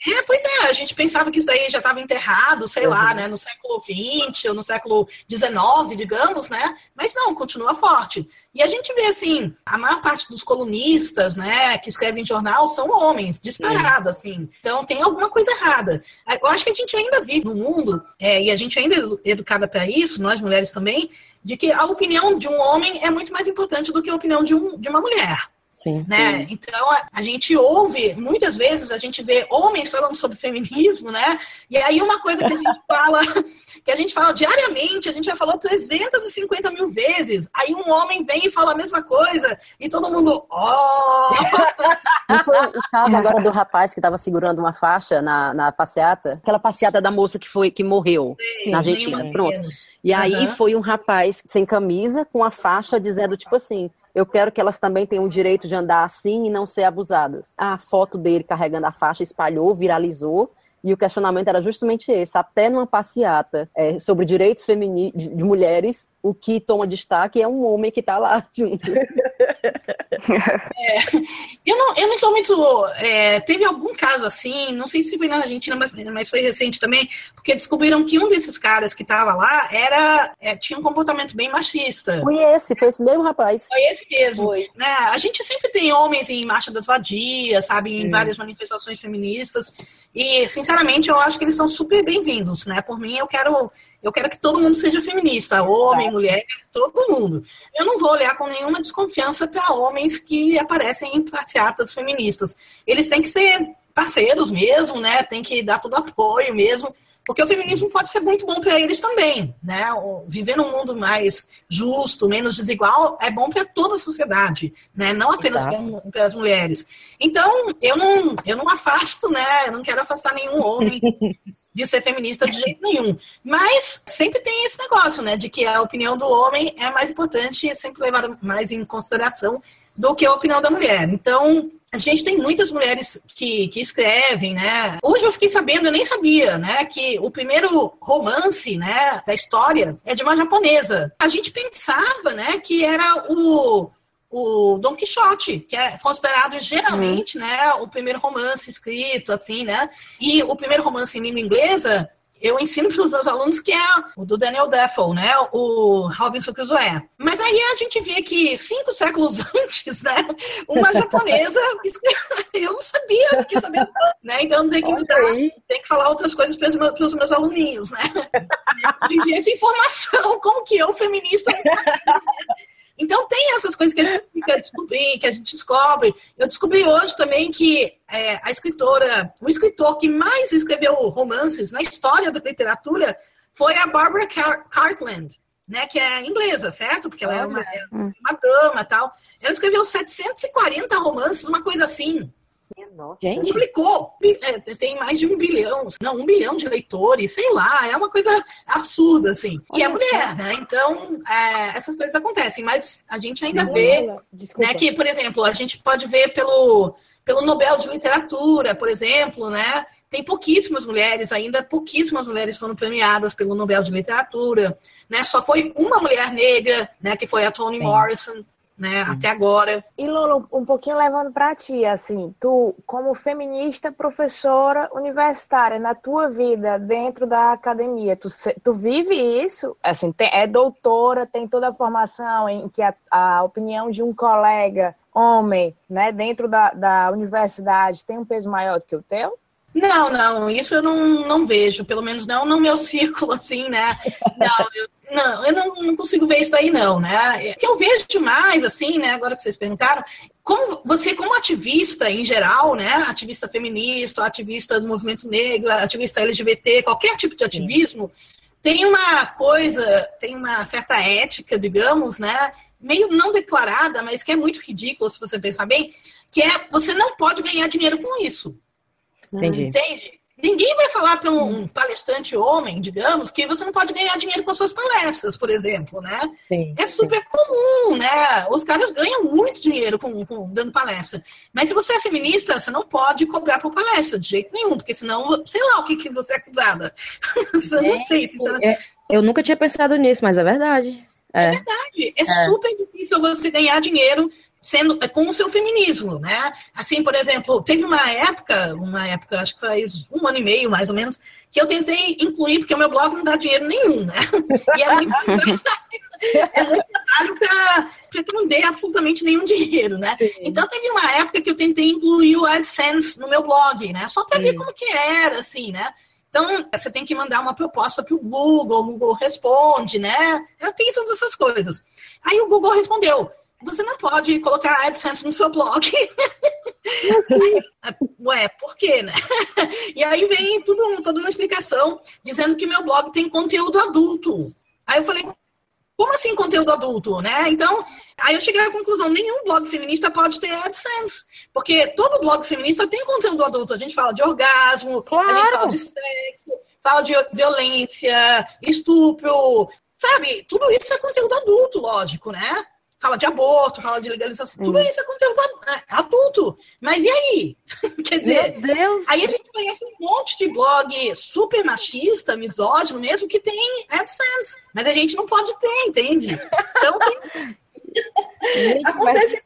É, 0.07 0.21
pois 0.21 0.41
é, 0.43 0.69
a 0.69 0.71
gente 0.71 0.95
pensava 0.95 1.29
que 1.29 1.39
isso 1.39 1.47
daí 1.47 1.69
já 1.69 1.79
estava 1.79 1.99
enterrado, 1.99 2.67
sei 2.69 2.85
uhum. 2.85 2.91
lá, 2.91 3.13
né, 3.13 3.27
no 3.27 3.35
século 3.35 3.81
XX 3.81 4.45
ou 4.45 4.53
no 4.53 4.63
século 4.63 5.07
XIX, 5.29 5.97
digamos, 5.97 6.49
né? 6.49 6.77
Mas 6.95 7.13
não, 7.13 7.35
continua 7.35 7.75
forte. 7.75 8.27
E 8.53 8.63
a 8.63 8.67
gente 8.67 8.93
vê 8.93 9.07
assim, 9.07 9.53
a 9.65 9.77
maior 9.77 10.01
parte 10.01 10.29
dos 10.29 10.41
colunistas, 10.41 11.35
né, 11.35 11.77
que 11.79 11.89
escrevem 11.89 12.25
jornal 12.25 12.69
são 12.69 12.89
homens, 12.89 13.41
disparado, 13.41 14.05
uhum. 14.05 14.11
assim. 14.11 14.49
Então 14.61 14.85
tem 14.85 15.01
alguma 15.01 15.29
coisa 15.29 15.51
errada. 15.51 16.01
Eu 16.41 16.47
acho 16.47 16.63
que 16.63 16.71
a 16.71 16.75
gente 16.75 16.95
ainda 16.95 17.21
vive 17.21 17.43
no 17.43 17.55
mundo, 17.55 18.01
é, 18.17 18.41
e 18.41 18.51
a 18.51 18.55
gente 18.55 18.79
ainda 18.79 18.95
é 18.95 19.31
educada 19.31 19.67
para 19.67 19.85
isso, 19.85 20.21
nós 20.21 20.39
mulheres 20.39 20.71
também, 20.71 21.09
de 21.43 21.57
que 21.57 21.71
a 21.71 21.83
opinião 21.83 22.37
de 22.37 22.47
um 22.47 22.59
homem 22.59 23.03
é 23.03 23.09
muito 23.09 23.33
mais 23.33 23.49
importante 23.49 23.91
do 23.91 24.01
que 24.01 24.09
a 24.09 24.15
opinião 24.15 24.45
de, 24.45 24.55
um, 24.55 24.79
de 24.79 24.87
uma 24.87 25.01
mulher. 25.01 25.49
Sim, 25.71 26.05
né? 26.09 26.39
Sim. 26.39 26.47
Então 26.49 26.91
a, 26.91 27.07
a, 27.13 27.21
gente 27.21 27.55
ouve, 27.55 28.13
muitas 28.15 28.57
vezes 28.57 28.91
a 28.91 28.97
gente 28.97 29.23
vê 29.23 29.47
homens 29.49 29.89
falando 29.89 30.13
sobre 30.13 30.37
feminismo, 30.37 31.09
né? 31.09 31.39
E 31.69 31.77
aí 31.77 32.01
uma 32.01 32.19
coisa 32.19 32.43
que 32.43 32.53
a 32.53 32.57
gente 32.57 32.81
fala, 32.85 33.21
que 33.85 33.91
a 33.91 33.95
gente 33.95 34.13
fala 34.13 34.33
diariamente, 34.33 35.07
a 35.07 35.13
gente 35.13 35.25
já 35.25 35.37
falou 35.37 35.57
350 35.57 36.71
mil 36.71 36.89
vezes. 36.89 37.49
Aí 37.53 37.73
um 37.73 37.89
homem 37.89 38.25
vem 38.25 38.47
e 38.47 38.51
fala 38.51 38.73
a 38.73 38.75
mesma 38.75 39.01
coisa, 39.01 39.57
e 39.79 39.87
todo 39.87 40.11
mundo, 40.11 40.45
oh! 40.51 41.29
Não 42.29 42.43
foi 42.43 42.57
o 42.57 42.81
caso 42.91 43.15
agora 43.15 43.41
do 43.41 43.49
rapaz 43.49 43.93
que 43.93 43.99
estava 43.99 44.17
segurando 44.17 44.59
uma 44.59 44.73
faixa 44.73 45.21
na, 45.21 45.53
na 45.53 45.71
passeata? 45.71 46.39
Aquela 46.43 46.59
passeata 46.59 47.01
da 47.01 47.09
moça 47.09 47.39
que 47.39 47.47
foi 47.47 47.71
que 47.71 47.83
morreu 47.83 48.35
Sim, 48.63 48.71
na 48.71 48.77
Argentina. 48.77 49.31
Pronto. 49.31 49.61
E 50.03 50.13
aí 50.13 50.35
uhum. 50.35 50.47
foi 50.47 50.75
um 50.75 50.79
rapaz 50.79 51.41
sem 51.47 51.65
camisa, 51.65 52.25
com 52.25 52.43
a 52.43 52.51
faixa 52.51 52.99
dizendo, 52.99 53.37
tipo 53.37 53.55
assim 53.55 53.89
eu 54.19 54.25
quero 54.25 54.51
que 54.51 54.59
elas 54.59 54.79
também 54.79 55.05
tenham 55.05 55.25
o 55.25 55.29
direito 55.29 55.67
de 55.67 55.75
andar 55.75 56.03
assim 56.03 56.45
e 56.45 56.49
não 56.49 56.65
ser 56.65 56.83
abusadas. 56.83 57.53
A 57.57 57.77
foto 57.77 58.17
dele 58.17 58.43
carregando 58.43 58.85
a 58.85 58.91
faixa 58.91 59.23
espalhou, 59.23 59.73
viralizou. 59.73 60.51
E 60.83 60.93
o 60.93 60.97
questionamento 60.97 61.47
era 61.49 61.61
justamente 61.61 62.09
esse, 62.11 62.37
até 62.37 62.69
numa 62.69 62.87
passeata 62.87 63.69
é, 63.75 63.99
sobre 63.99 64.25
direitos 64.25 64.63
femininos 64.63 65.29
de 65.29 65.43
mulheres, 65.43 66.09
o 66.23 66.33
que 66.33 66.59
toma 66.59 66.87
destaque 66.87 67.41
é 67.41 67.47
um 67.47 67.65
homem 67.65 67.91
que 67.91 67.99
está 67.99 68.17
lá 68.17 68.45
junto. 68.55 68.89
É, 68.91 69.07
eu, 71.65 71.77
não, 71.77 71.95
eu 71.97 72.07
não 72.07 72.17
sou 72.17 72.31
muito. 72.31 72.85
É, 72.97 73.41
teve 73.41 73.65
algum 73.65 73.93
caso 73.93 74.25
assim, 74.25 74.73
não 74.73 74.87
sei 74.87 75.03
se 75.03 75.17
foi 75.17 75.27
na 75.27 75.37
Argentina, 75.37 75.75
mas, 76.11 76.29
foi 76.29 76.41
recente 76.41 76.79
também, 76.79 77.09
porque 77.49 77.55
descobriram 77.55 78.05
que 78.05 78.19
um 78.19 78.29
desses 78.29 78.59
caras 78.59 78.93
que 78.93 79.01
estava 79.01 79.33
lá 79.33 79.69
era 79.71 80.35
é, 80.39 80.55
tinha 80.55 80.77
um 80.77 80.83
comportamento 80.83 81.35
bem 81.35 81.49
machista. 81.49 82.21
Foi 82.21 82.37
esse, 82.37 82.75
foi 82.75 82.89
esse 82.89 83.03
mesmo 83.03 83.23
rapaz. 83.23 83.67
Foi 83.67 83.81
esse 83.85 84.05
mesmo. 84.07 84.45
Foi. 84.45 84.69
Né? 84.75 84.85
A 84.85 85.17
gente 85.17 85.43
sempre 85.43 85.69
tem 85.69 85.91
homens 85.91 86.29
em 86.29 86.45
Marcha 86.45 86.69
das 86.69 86.85
Vadias, 86.85 87.65
sabe, 87.65 88.01
em 88.01 88.07
hum. 88.07 88.11
várias 88.11 88.37
manifestações 88.37 89.01
feministas, 89.01 89.73
e 90.13 90.47
sinceramente 90.47 91.09
eu 91.09 91.17
acho 91.19 91.39
que 91.39 91.43
eles 91.43 91.55
são 91.55 91.67
super 91.67 92.03
bem-vindos, 92.03 92.67
né? 92.67 92.83
Por 92.83 92.99
mim, 92.99 93.17
eu 93.17 93.25
quero 93.25 93.71
eu 94.01 94.11
quero 94.11 94.29
que 94.29 94.39
todo 94.39 94.59
mundo 94.59 94.75
seja 94.75 95.01
feminista, 95.01 95.63
homem, 95.63 96.07
é. 96.07 96.11
mulher, 96.11 96.45
todo 96.71 97.11
mundo. 97.11 97.43
Eu 97.75 97.85
não 97.85 97.97
vou 97.97 98.11
olhar 98.11 98.37
com 98.37 98.47
nenhuma 98.47 98.79
desconfiança 98.79 99.47
para 99.47 99.73
homens 99.73 100.19
que 100.19 100.57
aparecem 100.59 101.15
em 101.15 101.23
passeatas 101.23 101.93
feministas. 101.93 102.55
Eles 102.85 103.07
têm 103.07 103.21
que 103.23 103.27
ser 103.27 103.69
parceiros 103.93 104.51
mesmo, 104.51 105.01
né? 105.01 105.23
Tem 105.23 105.41
que 105.41 105.63
dar 105.63 105.79
todo 105.79 105.95
apoio 105.95 106.53
mesmo. 106.53 106.93
Porque 107.29 107.43
o 107.43 107.47
feminismo 107.47 107.87
pode 107.91 108.09
ser 108.09 108.21
muito 108.21 108.43
bom 108.43 108.59
para 108.59 108.79
eles 108.79 108.99
também, 108.99 109.53
né? 109.61 109.85
Viver 110.27 110.57
num 110.57 110.71
mundo 110.71 110.95
mais 110.95 111.47
justo, 111.69 112.27
menos 112.27 112.55
desigual, 112.55 113.19
é 113.21 113.29
bom 113.29 113.51
para 113.51 113.63
toda 113.63 113.97
a 113.97 113.99
sociedade, 113.99 114.73
né? 114.95 115.13
Não 115.13 115.31
apenas 115.33 115.63
para 116.09 116.25
as 116.25 116.33
mulheres. 116.33 116.87
Então, 117.19 117.67
eu 117.79 117.95
não, 117.95 118.35
eu 118.43 118.57
não 118.57 118.67
afasto, 118.67 119.29
né? 119.29 119.67
Eu 119.67 119.73
não 119.73 119.83
quero 119.83 120.01
afastar 120.01 120.33
nenhum 120.33 120.59
homem 120.59 120.99
de 121.71 121.85
ser 121.85 122.01
feminista 122.01 122.47
de 122.47 122.59
jeito 122.59 122.81
nenhum. 122.81 123.15
Mas 123.43 124.01
sempre 124.07 124.39
tem 124.39 124.65
esse 124.65 124.79
negócio, 124.79 125.21
né? 125.21 125.37
De 125.37 125.49
que 125.49 125.67
a 125.67 125.83
opinião 125.83 126.17
do 126.17 126.25
homem 126.27 126.73
é 126.79 126.89
mais 126.89 127.11
importante 127.11 127.67
e 127.67 127.69
é 127.69 127.75
sempre 127.75 128.01
levada 128.01 128.39
mais 128.41 128.71
em 128.71 128.83
consideração 128.83 129.61
do 129.99 130.15
que 130.15 130.25
a 130.25 130.33
opinião 130.33 130.61
da 130.61 130.71
mulher. 130.71 131.09
Então, 131.09 131.69
a 131.91 131.97
gente 131.97 132.23
tem 132.23 132.37
muitas 132.37 132.71
mulheres 132.71 133.21
que, 133.35 133.67
que 133.67 133.81
escrevem, 133.81 134.53
né? 134.53 134.97
Hoje 135.03 135.25
eu 135.25 135.31
fiquei 135.31 135.49
sabendo, 135.49 135.87
eu 135.87 135.91
nem 135.91 136.05
sabia, 136.05 136.57
né? 136.57 136.85
Que 136.85 137.19
o 137.19 137.29
primeiro 137.29 137.93
romance, 137.99 138.77
né, 138.77 139.21
da 139.27 139.33
história 139.33 139.97
é 140.05 140.15
de 140.15 140.23
uma 140.23 140.37
japonesa. 140.37 141.13
A 141.19 141.27
gente 141.27 141.51
pensava, 141.51 142.33
né, 142.33 142.59
que 142.59 142.85
era 142.85 143.25
o, 143.29 143.89
o 144.29 144.77
Don 144.77 144.95
Quixote, 144.95 145.59
que 145.59 145.75
é 145.75 145.97
considerado 145.97 146.57
geralmente, 146.61 147.37
uhum. 147.37 147.45
né, 147.45 147.73
o 147.73 147.87
primeiro 147.87 148.19
romance 148.19 148.69
escrito, 148.69 149.33
assim, 149.33 149.65
né? 149.65 149.89
E 150.21 150.41
o 150.43 150.55
primeiro 150.55 150.83
romance 150.83 151.17
em 151.17 151.21
língua 151.21 151.41
inglesa 151.41 152.09
eu 152.41 152.59
ensino 152.59 152.89
para 152.89 153.03
os 153.03 153.11
meus 153.11 153.27
alunos 153.27 153.59
que 153.59 153.71
é 153.71 153.85
o 154.15 154.25
do 154.25 154.37
Daniel 154.37 154.67
Defoe, 154.67 155.15
né? 155.15 155.31
O 155.51 156.07
Robinson 156.07 156.53
Crusoe. 156.53 157.01
Mas 157.17 157.39
aí 157.39 157.59
a 157.73 157.75
gente 157.77 157.99
vê 158.01 158.21
que 158.21 158.57
cinco 158.57 158.93
séculos 158.93 159.39
antes, 159.55 160.01
né? 160.01 160.15
Uma 160.67 160.93
japonesa, 160.93 161.59
eu 162.53 162.73
não 162.73 162.81
sabia, 162.81 163.43
fiquei 163.43 163.59
sabendo, 163.59 163.89
né? 164.23 164.37
Então 164.41 164.69
tem 164.69 164.81
que 164.81 164.91
mudar, 164.91 165.25
tem 165.25 165.81
que 165.81 165.87
falar 165.87 166.09
outras 166.09 166.33
coisas 166.33 166.55
para 166.55 166.69
os 166.69 166.75
meus, 166.75 167.13
meus 167.13 167.31
aluninhos, 167.31 167.91
né? 167.91 167.99
essa 169.33 169.51
informação, 169.51 170.39
como 170.39 170.63
que 170.63 170.77
eu, 170.77 170.93
feminista, 170.93 171.51
não 171.51 171.61
sabia. 171.61 172.21
Então 172.99 173.27
tem 173.27 173.55
essas 173.55 173.75
coisas 173.75 173.93
que 173.93 174.01
a 174.01 174.03
gente 174.03 174.25
fica 174.33 174.59
descobrir, 174.61 175.17
que 175.17 175.27
a 175.27 175.31
gente 175.31 175.53
descobre. 175.53 176.13
Eu 176.37 176.47
descobri 176.47 176.85
hoje 176.85 177.15
também 177.15 177.49
que 177.49 177.93
é, 178.11 178.39
a 178.43 178.51
escritora, 178.51 179.33
o 179.39 179.49
escritor 179.49 179.97
que 179.97 180.09
mais 180.09 180.51
escreveu 180.51 180.93
romances 181.09 181.71
na 181.71 181.81
história 181.81 182.31
da 182.31 182.41
literatura 182.41 183.17
foi 183.53 183.75
a 183.75 183.87
Barbara 183.87 184.27
Cartland, 184.69 185.39
né, 185.67 185.87
que 185.87 185.99
é 185.99 186.25
inglesa, 186.25 186.71
certo? 186.71 187.09
Porque 187.09 187.23
ela 187.23 187.35
é 187.35 187.45
uma, 187.45 187.61
é 187.61 187.85
uma 187.91 188.39
dama 188.41 188.83
tal. 188.83 189.13
Ela 189.39 189.51
escreveu 189.51 189.85
740 189.85 190.97
romances, 190.97 191.47
uma 191.47 191.61
coisa 191.61 191.85
assim. 191.85 192.31
Nossa. 192.99 193.21
Gente. 193.21 193.47
Publicou. 193.47 194.13
É, 194.41 194.59
tem 194.75 194.97
mais 194.97 195.17
de 195.17 195.25
um 195.25 195.37
bilhão, 195.37 195.87
não, 196.01 196.17
um 196.17 196.25
bilhão 196.25 196.57
de 196.57 196.67
leitores, 196.67 197.33
sei 197.33 197.49
lá, 197.53 197.87
é 197.87 197.95
uma 197.95 198.09
coisa 198.09 198.43
absurda, 198.67 199.31
assim. 199.31 199.57
Olha 199.69 199.79
e 199.79 199.83
é 199.83 199.87
mulher, 199.87 200.35
né? 200.35 200.53
Então, 200.55 201.21
é, 201.25 201.77
essas 201.77 201.95
coisas 201.95 202.13
acontecem, 202.13 202.61
mas 202.61 203.01
a 203.07 203.17
gente 203.17 203.45
ainda 203.45 203.63
não, 203.63 203.71
vê 203.71 204.01
né, 204.57 204.73
que, 204.73 204.91
por 204.91 205.07
exemplo, 205.07 205.45
a 205.45 205.53
gente 205.53 205.79
pode 205.79 206.07
ver 206.07 206.33
pelo, 206.33 206.93
pelo 207.23 207.41
Nobel 207.41 207.77
de 207.77 207.87
Literatura, 207.87 208.75
por 208.75 208.89
exemplo, 208.89 209.49
né? 209.49 209.85
tem 210.09 210.23
pouquíssimas 210.23 210.85
mulheres, 210.85 211.31
ainda 211.31 211.61
pouquíssimas 211.61 212.27
mulheres 212.27 212.57
foram 212.57 212.75
premiadas 212.75 213.33
pelo 213.35 213.53
Nobel 213.53 213.83
de 213.83 213.91
Literatura, 213.91 214.77
né? 215.07 215.23
Só 215.23 215.41
foi 215.41 215.71
uma 215.75 215.99
mulher 215.99 216.33
negra, 216.33 216.89
né, 216.99 217.15
que 217.15 217.27
foi 217.27 217.45
a 217.45 217.51
Toni. 217.51 217.79
Morrison, 217.79 218.43
né, 218.79 219.01
até 219.01 219.27
agora. 219.27 219.83
E 219.97 220.07
Lolo, 220.07 220.47
um 220.51 220.63
pouquinho 220.63 220.97
levando 220.97 221.31
para 221.31 221.53
ti, 221.53 221.85
assim, 221.85 222.33
tu 222.39 222.73
como 222.85 223.13
feminista, 223.13 223.91
professora 223.91 224.89
universitária, 224.93 225.77
na 225.77 225.93
tua 225.93 226.29
vida 226.29 226.79
dentro 226.79 227.27
da 227.27 227.51
academia, 227.51 228.15
tu, 228.15 228.29
tu 228.63 228.73
vive 228.73 229.13
isso? 229.13 229.75
Assim, 229.83 230.11
tem, 230.13 230.29
é 230.31 230.47
doutora, 230.47 231.25
tem 231.25 231.47
toda 231.47 231.69
a 231.69 231.73
formação 231.73 232.47
em 232.47 232.69
que 232.69 232.81
a, 232.81 232.93
a 233.11 233.43
opinião 233.43 233.91
de 233.91 234.01
um 234.01 234.13
colega 234.13 234.95
homem, 235.13 235.75
né, 235.89 236.11
dentro 236.11 236.47
da, 236.47 236.71
da 236.71 237.11
universidade 237.11 238.05
tem 238.05 238.17
um 238.17 238.25
peso 238.25 238.49
maior 238.49 238.79
do 238.79 238.85
que 238.85 238.95
o 238.95 239.03
teu? 239.03 239.37
Não, 239.73 240.09
não, 240.09 240.49
isso 240.49 240.73
eu 240.73 240.81
não, 240.81 241.27
não 241.27 241.45
vejo, 241.45 241.85
pelo 241.85 242.01
menos 242.01 242.25
não 242.25 242.45
no 242.45 242.59
meu 242.59 242.77
círculo, 242.79 243.33
assim, 243.33 243.69
né? 243.69 243.97
Não, 244.37 244.67
eu, 244.73 244.87
não, 245.11 245.45
eu 245.45 245.53
não, 245.53 245.75
não 245.75 245.95
consigo 245.95 246.27
ver 246.27 246.39
isso 246.39 246.51
daí, 246.51 246.69
não, 246.69 246.99
né? 246.99 247.53
O 247.55 247.59
que 247.59 247.65
eu 247.65 247.77
vejo 247.77 248.19
mais, 248.19 248.63
assim, 248.63 248.97
né, 248.97 249.09
agora 249.09 249.35
que 249.35 249.43
vocês 249.43 249.57
perguntaram, 249.57 250.03
como 250.43 250.81
você, 250.85 251.13
como 251.15 251.35
ativista 251.35 252.09
em 252.09 252.23
geral, 252.23 252.75
né? 252.75 252.91
Ativista 253.07 253.47
feminista, 253.47 254.23
ativista 254.23 254.79
do 254.79 254.87
movimento 254.87 255.27
negro, 255.27 255.71
ativista 255.71 256.21
LGBT, 256.21 256.83
qualquer 256.83 257.15
tipo 257.15 257.35
de 257.35 257.43
ativismo, 257.43 258.11
tem 258.61 258.85
uma 258.85 259.25
coisa, 259.25 260.07
tem 260.19 260.35
uma 260.35 260.65
certa 260.65 260.99
ética, 261.01 261.57
digamos, 261.57 262.19
né? 262.19 262.51
Meio 262.79 263.07
não 263.07 263.31
declarada, 263.31 264.01
mas 264.01 264.23
que 264.23 264.31
é 264.31 264.35
muito 264.35 264.59
ridículo, 264.59 265.09
se 265.09 265.19
você 265.19 265.39
pensar 265.39 265.65
bem, 265.65 265.91
que 266.31 266.41
é 266.41 266.49
você 266.71 266.93
não 266.93 267.15
pode 267.15 267.41
ganhar 267.41 267.67
dinheiro 267.67 267.97
com 267.99 268.23
isso. 268.23 268.57
Entendi. 269.31 269.63
Entende? 269.63 270.18
Ninguém 270.41 270.75
vai 270.75 270.89
falar 270.89 271.17
para 271.17 271.31
um, 271.31 271.67
palestrante 271.67 272.35
homem, 272.35 272.79
digamos, 272.79 273.29
que 273.29 273.45
você 273.45 273.65
não 273.65 273.73
pode 273.73 273.93
ganhar 273.93 274.17
dinheiro 274.17 274.43
com 274.43 274.51
as 274.51 274.57
suas 274.57 274.71
palestras, 274.71 275.35
por 275.35 275.49
exemplo, 275.49 276.01
né? 276.01 276.19
Sim, 276.47 276.73
é 276.77 276.87
super 276.87 277.19
sim. 277.19 277.25
comum, 277.29 277.97
né? 277.97 278.47
Os 278.49 278.63
caras 278.63 278.89
ganham 278.91 279.25
muito 279.25 279.61
dinheiro 279.61 279.99
com, 279.99 280.25
com, 280.25 280.49
dando 280.53 280.71
palestra. 280.71 281.21
Mas 281.51 281.67
se 281.67 281.75
você 281.75 281.93
é 281.93 282.01
feminista, 282.01 282.59
você 282.59 282.71
não 282.71 282.83
pode 282.83 283.25
cobrar 283.25 283.59
por 283.59 283.73
palestra 283.73 284.17
de 284.17 284.29
jeito 284.29 284.53
nenhum, 284.53 284.77
porque 284.77 284.93
senão, 284.93 285.43
sei 285.45 285.61
lá 285.61 285.79
o 285.79 285.83
que, 285.83 285.97
que 285.97 286.09
você 286.09 286.33
é 286.33 286.37
acusada. 286.37 286.93
eu 287.71 287.81
não 287.81 287.95
sei. 287.95 288.29
É, 288.63 288.77
eu 289.09 289.21
nunca 289.21 289.43
tinha 289.43 289.57
pensado 289.57 289.95
nisso, 289.97 290.23
mas 290.23 290.37
é 290.37 290.43
verdade. 290.43 291.03
É, 291.33 291.45
é 291.45 291.51
verdade. 291.51 292.13
É, 292.17 292.21
é, 292.21 292.45
super 292.45 292.75
difícil 292.77 293.19
você 293.19 293.51
ganhar 293.51 293.79
dinheiro 293.79 294.31
sendo 294.61 294.97
com 295.09 295.29
o 295.29 295.33
seu 295.33 295.49
feminismo, 295.49 296.19
né? 296.19 296.51
Assim, 296.75 297.01
por 297.03 297.15
exemplo, 297.15 297.61
teve 297.61 297.83
uma 297.83 298.09
época, 298.11 298.73
uma 298.75 299.07
época, 299.07 299.39
acho 299.39 299.53
que 299.55 299.61
faz 299.61 300.09
um 300.11 300.27
ano 300.27 300.37
e 300.37 300.43
meio, 300.43 300.69
mais 300.69 300.89
ou 300.89 300.95
menos, 300.95 301.19
que 301.49 301.61
eu 301.61 301.65
tentei 301.65 302.17
incluir, 302.19 302.59
porque 302.59 302.73
o 302.73 302.77
meu 302.77 302.89
blog 302.89 303.15
não 303.15 303.23
dá 303.23 303.35
dinheiro 303.35 303.67
nenhum, 303.67 304.05
né? 304.05 304.15
E 304.75 304.81
é 304.81 304.93
muito, 304.93 305.15
é 306.53 306.63
muito 306.63 306.85
trabalho 306.85 307.35
para 308.11 308.23
que 308.23 308.33
não 308.33 308.45
dê 308.45 308.61
absolutamente 308.63 309.23
nenhum 309.23 309.45
dinheiro, 309.45 309.97
né? 309.97 310.17
Sim. 310.17 310.29
Então 310.41 310.67
teve 310.67 310.89
uma 310.89 311.11
época 311.13 311.39
que 311.41 311.49
eu 311.49 311.55
tentei 311.55 311.91
incluir 311.91 312.35
o 312.35 312.45
AdSense 312.45 313.17
no 313.19 313.29
meu 313.29 313.41
blog, 313.41 313.93
né? 313.93 314.05
Só 314.09 314.25
para 314.25 314.39
ver 314.39 314.53
como 314.53 314.73
que 314.73 314.91
era, 314.91 315.39
assim, 315.39 315.71
né? 315.71 315.93
Então, 316.29 316.45
você 316.71 316.91
tem 316.91 317.05
que 317.05 317.15
mandar 317.15 317.41
uma 317.41 317.55
proposta 317.55 318.03
para 318.03 318.13
o 318.13 318.19
Google, 318.19 318.81
o 318.81 318.83
Google 318.83 319.13
responde, 319.13 319.97
né? 319.97 320.45
Tem 320.77 320.93
todas 320.93 321.11
essas 321.11 321.33
coisas. 321.33 321.81
Aí 322.23 322.39
o 322.41 322.47
Google 322.47 322.73
respondeu: 322.73 323.31
você 323.61 323.83
não 323.83 323.97
pode 323.97 324.39
colocar 324.39 324.87
AdSense 324.87 325.25
no 325.25 325.31
seu 325.31 325.49
blog. 325.49 325.91
Assim? 327.17 327.59
Ué, 328.25 328.47
por 328.59 328.75
quê, 328.75 329.01
né? 329.01 329.13
E 329.95 330.03
aí 330.03 330.25
vem 330.27 330.61
tudo, 330.61 331.01
toda 331.01 331.19
uma 331.19 331.29
explicação 331.29 331.99
dizendo 332.23 332.55
que 332.55 332.65
meu 332.65 332.83
blog 332.83 333.11
tem 333.11 333.29
conteúdo 333.29 333.79
adulto. 333.79 334.55
Aí 334.87 334.99
eu 334.99 335.03
falei, 335.03 335.25
como 335.99 336.13
assim 336.13 336.33
conteúdo 336.33 336.71
adulto, 336.71 337.19
né? 337.21 337.49
Então, 337.49 337.85
aí 338.21 338.33
eu 338.33 338.39
cheguei 338.39 338.61
à 338.61 338.71
conclusão, 338.71 339.09
nenhum 339.09 339.43
blog 339.43 339.67
feminista 339.67 340.09
pode 340.09 340.39
ter 340.39 340.51
AdSense, 340.51 341.25
porque 341.53 341.87
todo 341.87 342.21
blog 342.21 342.45
feminista 342.45 342.87
tem 342.87 343.05
conteúdo 343.05 343.43
adulto. 343.43 343.73
A 343.73 343.77
gente 343.77 343.93
fala 343.93 344.13
de 344.13 344.23
orgasmo, 344.23 345.01
claro. 345.03 345.29
a 345.29 345.33
gente 345.33 345.51
fala 345.51 345.67
de 345.67 345.77
sexo, 345.77 346.51
fala 346.81 347.01
de 347.01 347.13
violência, 347.33 348.47
estupro, 348.61 349.69
sabe? 349.97 350.45
Tudo 350.47 350.71
isso 350.71 350.93
é 350.93 350.97
conteúdo 350.99 351.35
adulto, 351.35 351.79
lógico, 351.79 352.31
né? 352.31 352.65
Fala 352.99 353.17
de 353.17 353.25
aborto, 353.25 353.81
fala 353.81 354.01
de 354.01 354.09
legalização, 354.09 354.63
tudo 354.63 354.79
isso 354.79 354.99
é 354.99 355.03
conteúdo 355.03 355.41
adulto. 355.87 356.57
Mas 356.81 357.03
e 357.03 357.09
aí? 357.09 357.57
Quer 358.05 358.19
dizer, 358.19 358.55
aí 359.07 359.25
a 359.25 359.27
gente 359.27 359.51
conhece 359.51 359.85
um 359.85 360.05
monte 360.05 360.37
de 360.37 360.51
blog 360.51 361.15
super 361.15 361.63
machista, 361.63 362.35
misógino 362.35 362.99
mesmo, 362.99 363.27
que 363.27 363.39
tem 363.39 363.85
AdSense. 363.89 364.57
Mas 364.73 364.85
a 364.85 364.93
gente 364.93 365.15
não 365.15 365.25
pode 365.25 365.57
ter, 365.59 365.85
entende? 365.87 366.39
Então, 366.77 366.99
acontece 368.85 369.41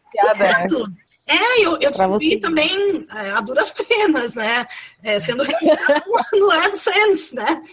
muito. 0.59 0.91
É, 1.25 1.65
eu, 1.65 1.79
eu 1.79 2.17
tive 2.19 2.37
também 2.37 3.07
é, 3.09 3.29
a 3.31 3.39
duras 3.39 3.71
penas, 3.71 4.35
né? 4.35 4.67
É, 5.01 5.19
sendo 5.19 5.45
no 6.33 6.51
AdSense, 6.51 7.35
né? 7.35 7.63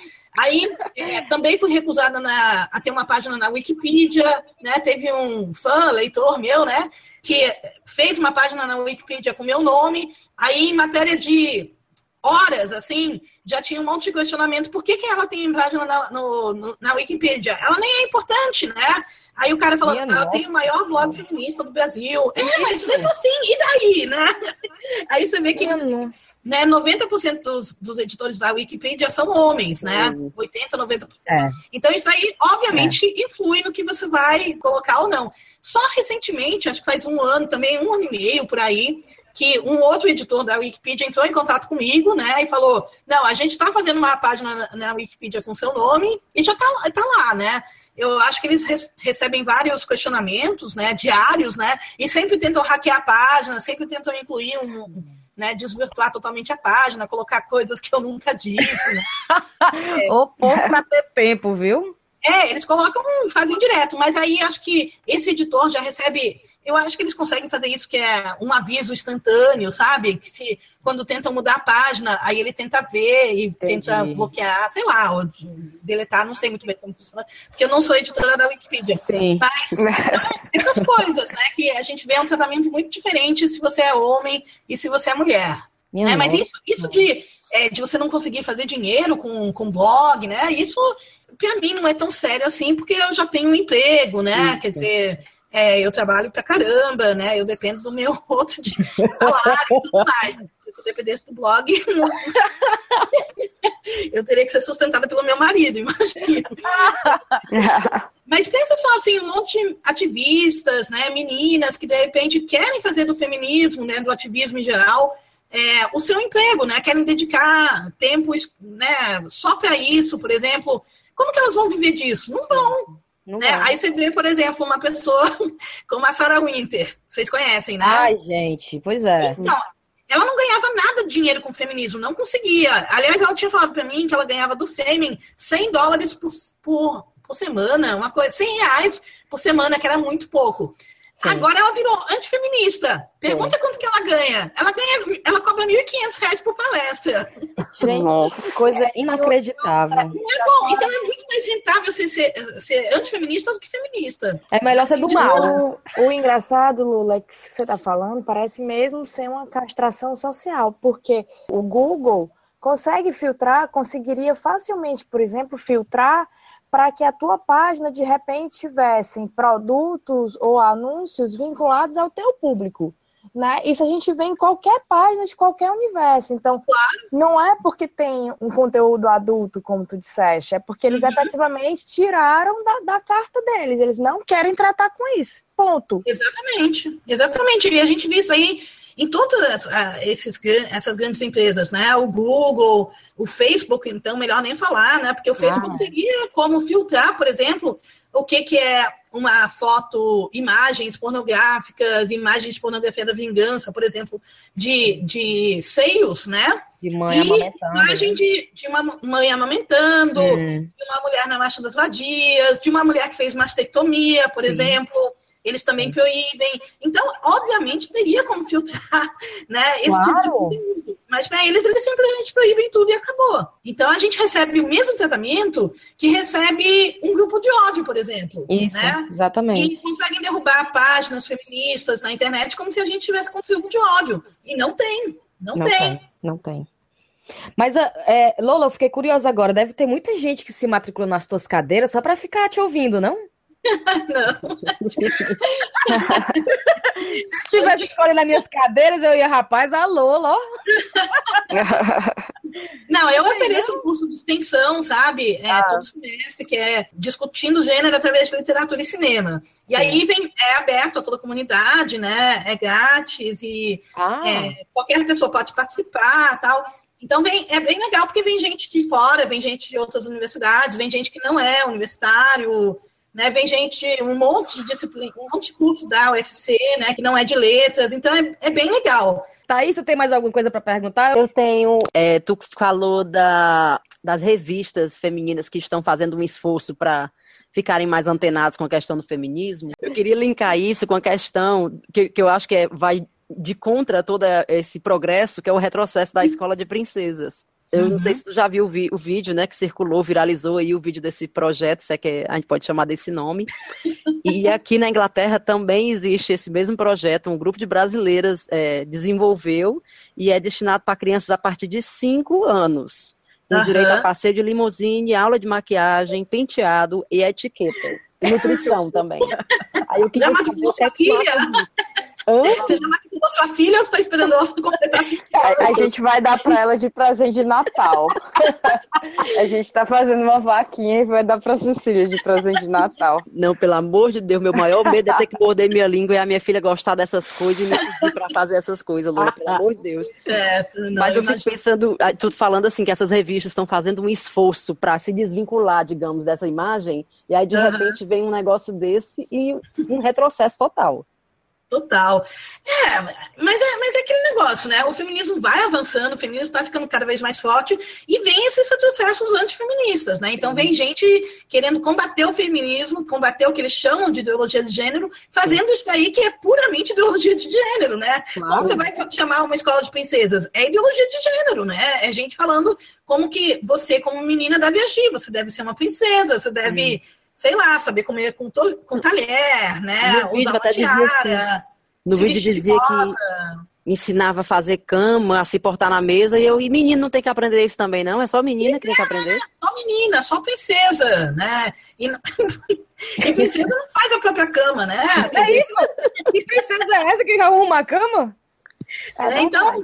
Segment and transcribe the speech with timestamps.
[0.41, 4.73] Aí é, também fui recusada na, a ter uma página na Wikipedia, né?
[4.81, 6.91] Teve um fã, leitor meu, né?
[7.23, 10.17] Que fez uma página na Wikipedia com meu nome.
[10.39, 11.75] Aí, em matéria de
[12.23, 14.71] horas, assim, já tinha um monte de questionamento.
[14.71, 17.57] Por que, que ela tem página na, no, no, na Wikipedia?
[17.61, 19.05] Ela nem é importante, né?
[19.41, 22.31] Aí o cara falou, ah, eu tenho o maior blog feminista do Brasil.
[22.35, 24.27] É, mas mesmo assim, e daí, né?
[25.09, 30.15] Aí você vê que né, 90% dos, dos editores da Wikipedia são homens, né?
[30.37, 31.09] 80, 90%.
[31.27, 31.49] É.
[31.73, 33.25] Então isso aí, obviamente, é.
[33.25, 35.33] influi no que você vai colocar ou não.
[35.59, 39.03] Só recentemente, acho que faz um ano também, um ano e meio por aí,
[39.41, 43.33] que um outro editor da Wikipedia entrou em contato comigo, né, e falou, não, a
[43.33, 47.35] gente está fazendo uma página na, Wikipedia com seu nome e já está tá lá,
[47.35, 47.63] né?
[47.97, 48.63] eu acho que eles
[48.99, 54.59] recebem vários questionamentos, né, diários, né, e sempre tentam hackear a página, sempre tentam incluir
[54.59, 55.03] um,
[55.35, 58.93] né, desvirtuar totalmente a página, colocar coisas que eu nunca disse.
[58.93, 59.03] Né?
[60.05, 60.13] é.
[60.13, 61.97] O povo para ter tempo, viu?
[62.25, 66.97] É, eles colocam, fazem direto, mas aí acho que esse editor já recebe eu acho
[66.97, 70.17] que eles conseguem fazer isso, que é um aviso instantâneo, sabe?
[70.17, 73.87] Que se quando tentam mudar a página, aí ele tenta ver e Entendi.
[73.87, 75.25] tenta bloquear, sei lá, ou
[75.83, 78.97] deletar, não sei muito bem como funciona, porque eu não sou editora da Wikipedia.
[78.97, 79.39] Sim.
[79.41, 79.79] Mas
[80.53, 81.43] essas coisas, né?
[81.57, 85.11] Que a gente vê um tratamento muito diferente se você é homem e se você
[85.11, 85.63] é mulher.
[85.93, 86.15] Né?
[86.15, 90.53] Mas isso, isso de, é, de você não conseguir fazer dinheiro com, com blog, né?
[90.53, 90.79] Isso,
[91.39, 94.59] para mim, não é tão sério assim, porque eu já tenho um emprego, né?
[94.61, 97.39] Quer dizer é, eu trabalho pra caramba, né?
[97.39, 100.37] Eu dependo do meu outro de salário e tudo mais.
[100.37, 102.09] Se eu dependesse do blog, não...
[104.13, 106.49] eu teria que ser sustentada pelo meu marido, imagina.
[108.25, 113.05] Mas pensa só assim, um monte de ativistas, né, meninas que de repente querem fazer
[113.05, 115.21] do feminismo, né, do ativismo em geral,
[115.51, 116.81] é, o seu emprego, né?
[116.81, 120.85] Querem dedicar tempo, né, só para isso, por exemplo.
[121.15, 122.33] Como que elas vão viver disso?
[122.33, 123.01] Não vão.
[123.27, 123.49] Né?
[123.63, 125.37] Aí você vê, por exemplo, uma pessoa
[125.89, 126.97] como a Sarah Winter.
[127.07, 127.85] Vocês conhecem, né?
[127.87, 129.37] Ai, gente, pois é.
[129.39, 129.57] Então,
[130.09, 132.87] ela não ganhava nada de dinheiro com o feminismo, não conseguia.
[132.91, 136.31] Aliás, ela tinha falado para mim que ela ganhava do Fêmen 100 dólares por,
[136.61, 140.75] por, por semana, uma coisa, 100 reais por semana, que era muito pouco.
[141.21, 141.29] Sim.
[141.29, 143.07] Agora ela virou antifeminista.
[143.21, 143.63] Pergunta Sim.
[143.63, 144.53] quanto que ela ganha.
[144.59, 147.31] Ela ganha, ela cobra 1.500 reais por palestra.
[147.79, 149.97] Gente, coisa inacreditável.
[149.97, 150.69] Não é bom.
[150.71, 154.41] Então é muito mais rentável ser, ser, ser antifeminista do que feminista.
[154.51, 155.79] É melhor ser do mal.
[155.99, 161.27] O, o engraçado, Lula, que você está falando, parece mesmo ser uma castração social, porque
[161.51, 166.27] o Google consegue filtrar, conseguiria facilmente, por exemplo, filtrar
[166.71, 172.95] para que a tua página de repente tivessem produtos ou anúncios vinculados ao teu público.
[173.35, 173.61] Né?
[173.65, 176.35] Isso a gente vê em qualquer página de qualquer universo.
[176.35, 177.09] Então, claro.
[177.13, 181.11] não é porque tem um conteúdo adulto, como tu disseste, é porque eles uhum.
[181.11, 183.79] efetivamente tiraram da, da carta deles.
[183.79, 185.43] Eles não querem tratar com isso.
[185.57, 186.03] Ponto.
[186.07, 187.01] Exatamente.
[187.07, 187.69] Exatamente.
[187.69, 188.63] E a gente vê isso aí
[189.01, 189.67] em todas
[190.03, 190.39] esses,
[190.71, 191.97] essas grandes empresas, né?
[191.97, 195.15] O Google, o Facebook, então, melhor nem falar, né?
[195.15, 195.79] Porque o Facebook ah.
[195.79, 197.81] teria como filtrar, por exemplo,
[198.13, 204.21] o que, que é uma foto, imagens pornográficas, imagens de pornografia da vingança, por exemplo,
[204.55, 206.63] de, de seios, né?
[206.83, 210.61] De mãe e imagem de, de uma mãe amamentando, hum.
[210.77, 214.51] de uma mulher na marcha das vadias, de uma mulher que fez mastectomia, por Sim.
[214.51, 215.15] exemplo
[215.45, 216.61] eles também proíbem.
[216.81, 219.11] Então, obviamente, teria como filtrar
[219.49, 220.99] né, esse tipo de conteúdo.
[221.09, 223.49] Mas para eles, eles simplesmente proíbem tudo e acabou.
[223.65, 228.47] Então, a gente recebe o mesmo tratamento que recebe um grupo de ódio, por exemplo.
[228.49, 229.09] Isso, né?
[229.11, 229.75] exatamente.
[229.75, 234.25] E conseguem derrubar páginas feministas na internet como se a gente tivesse conteúdo de ódio.
[234.45, 235.19] E não tem.
[235.41, 235.79] Não, não tem.
[235.79, 236.01] tem.
[236.23, 236.69] Não tem.
[237.57, 239.53] Mas, é, Lola, eu fiquei curiosa agora.
[239.53, 243.01] Deve ter muita gente que se matriculou nas tuas cadeiras só para ficar te ouvindo,
[243.01, 243.30] não?
[244.09, 244.41] Não.
[247.49, 250.39] Se eu tivesse escolhido nas minhas cadeiras, eu ia, rapaz, alô, ó.
[252.89, 255.37] Não, eu ofereço um curso de extensão, sabe?
[255.37, 255.63] É, ah.
[255.63, 259.43] Todo semestre, que é discutindo gênero através de literatura e cinema.
[259.69, 259.81] E Sim.
[259.81, 262.43] aí vem, é aberto a toda a comunidade, né?
[262.47, 264.21] É grátis e ah.
[264.27, 266.65] é, qualquer pessoa pode participar tal.
[267.03, 270.77] Então vem, é bem legal porque vem gente de fora, vem gente de outras universidades,
[270.77, 272.79] vem gente que não é universitário,
[273.15, 273.31] né?
[273.31, 276.95] Vem gente, um monte de disciplina, um monte de curso da UFC, né?
[276.95, 279.27] Que não é de letras, então é, é bem legal.
[279.47, 281.17] Thaís, você tem mais alguma coisa para perguntar?
[281.17, 281.79] Eu tenho.
[281.93, 287.11] É, tu falou da, das revistas femininas que estão fazendo um esforço para
[287.53, 289.73] ficarem mais antenados com a questão do feminismo.
[289.81, 293.55] Eu queria linkar isso com a questão que, que eu acho que é, vai de
[293.55, 297.45] contra todo esse progresso, que é o retrocesso da escola de princesas.
[297.73, 297.91] Eu uhum.
[297.91, 298.19] não sei uhum.
[298.19, 301.01] se tu já viu o, vi o, vídeo, né, que circulou, viralizou aí o vídeo
[301.01, 303.47] desse projeto, se é que a gente pode chamar desse nome.
[304.25, 309.81] e aqui na Inglaterra também existe esse mesmo projeto, um grupo de brasileiras é, desenvolveu
[310.17, 313.17] e é destinado para crianças a partir de 5 anos.
[313.49, 313.63] Com uhum.
[313.63, 318.01] direito a passeio de limusine, aula de maquiagem, penteado e etiqueta.
[318.21, 319.21] E nutrição também.
[319.89, 321.09] Aí o que é que
[322.29, 322.43] Hã?
[322.43, 326.01] Você já matriculou sua filha ou você está esperando ela completar cinco a, a gente
[326.01, 328.09] vai dar para ela de presente de Natal.
[329.39, 333.23] a gente está fazendo uma vaquinha e vai dar para Cecília de presente de Natal.
[333.33, 336.19] Não, pelo amor de Deus, meu maior medo é ter que morder minha língua e
[336.19, 339.49] a minha filha gostar dessas coisas e me pedir para fazer essas coisas, Lola, pelo
[339.49, 340.07] amor de Deus.
[340.23, 344.09] Certo, não, Mas eu, fico pensando, tudo falando assim, que essas revistas estão fazendo um
[344.09, 347.71] esforço para se desvincular, digamos, dessa imagem, e aí de uhum.
[347.71, 349.55] repente vem um negócio desse e
[349.89, 351.07] um retrocesso total.
[351.71, 352.27] Total.
[352.67, 354.85] É, mas é, mas é aquele negócio, né?
[354.87, 358.69] O feminismo vai avançando, o feminismo está ficando cada vez mais forte e vem esses
[358.69, 360.33] retrocessos antifeministas, né?
[360.33, 361.07] Então vem gente
[361.49, 365.87] querendo combater o feminismo, combater o que eles chamam de ideologia de gênero, fazendo isso
[365.87, 368.21] daí que é puramente ideologia de gênero, né?
[368.35, 368.53] Claro.
[368.53, 370.51] Como você vai chamar uma escola de princesas?
[370.53, 372.01] É ideologia de gênero, né?
[372.03, 376.37] É gente falando como que você, como menina, deve agir, você deve ser uma princesa,
[376.37, 376.97] você deve.
[376.97, 380.25] Hum sei lá, saber comer com, com talher, né?
[380.25, 381.65] No vídeo até dizia assim,
[382.05, 386.61] no vídeo dizia que ensinava a fazer cama, a se portar na mesa, e eu,
[386.61, 388.21] e menino não tem que aprender isso também, não?
[388.21, 389.37] É só menina que tem que aprender?
[389.37, 391.73] É, só menina, só princesa, né?
[391.99, 392.09] E,
[393.25, 395.03] e princesa não faz a própria cama, né?
[395.33, 395.75] É dizer, isso?
[396.31, 398.37] Que princesa é essa que arruma a cama?
[399.19, 399.83] É, então,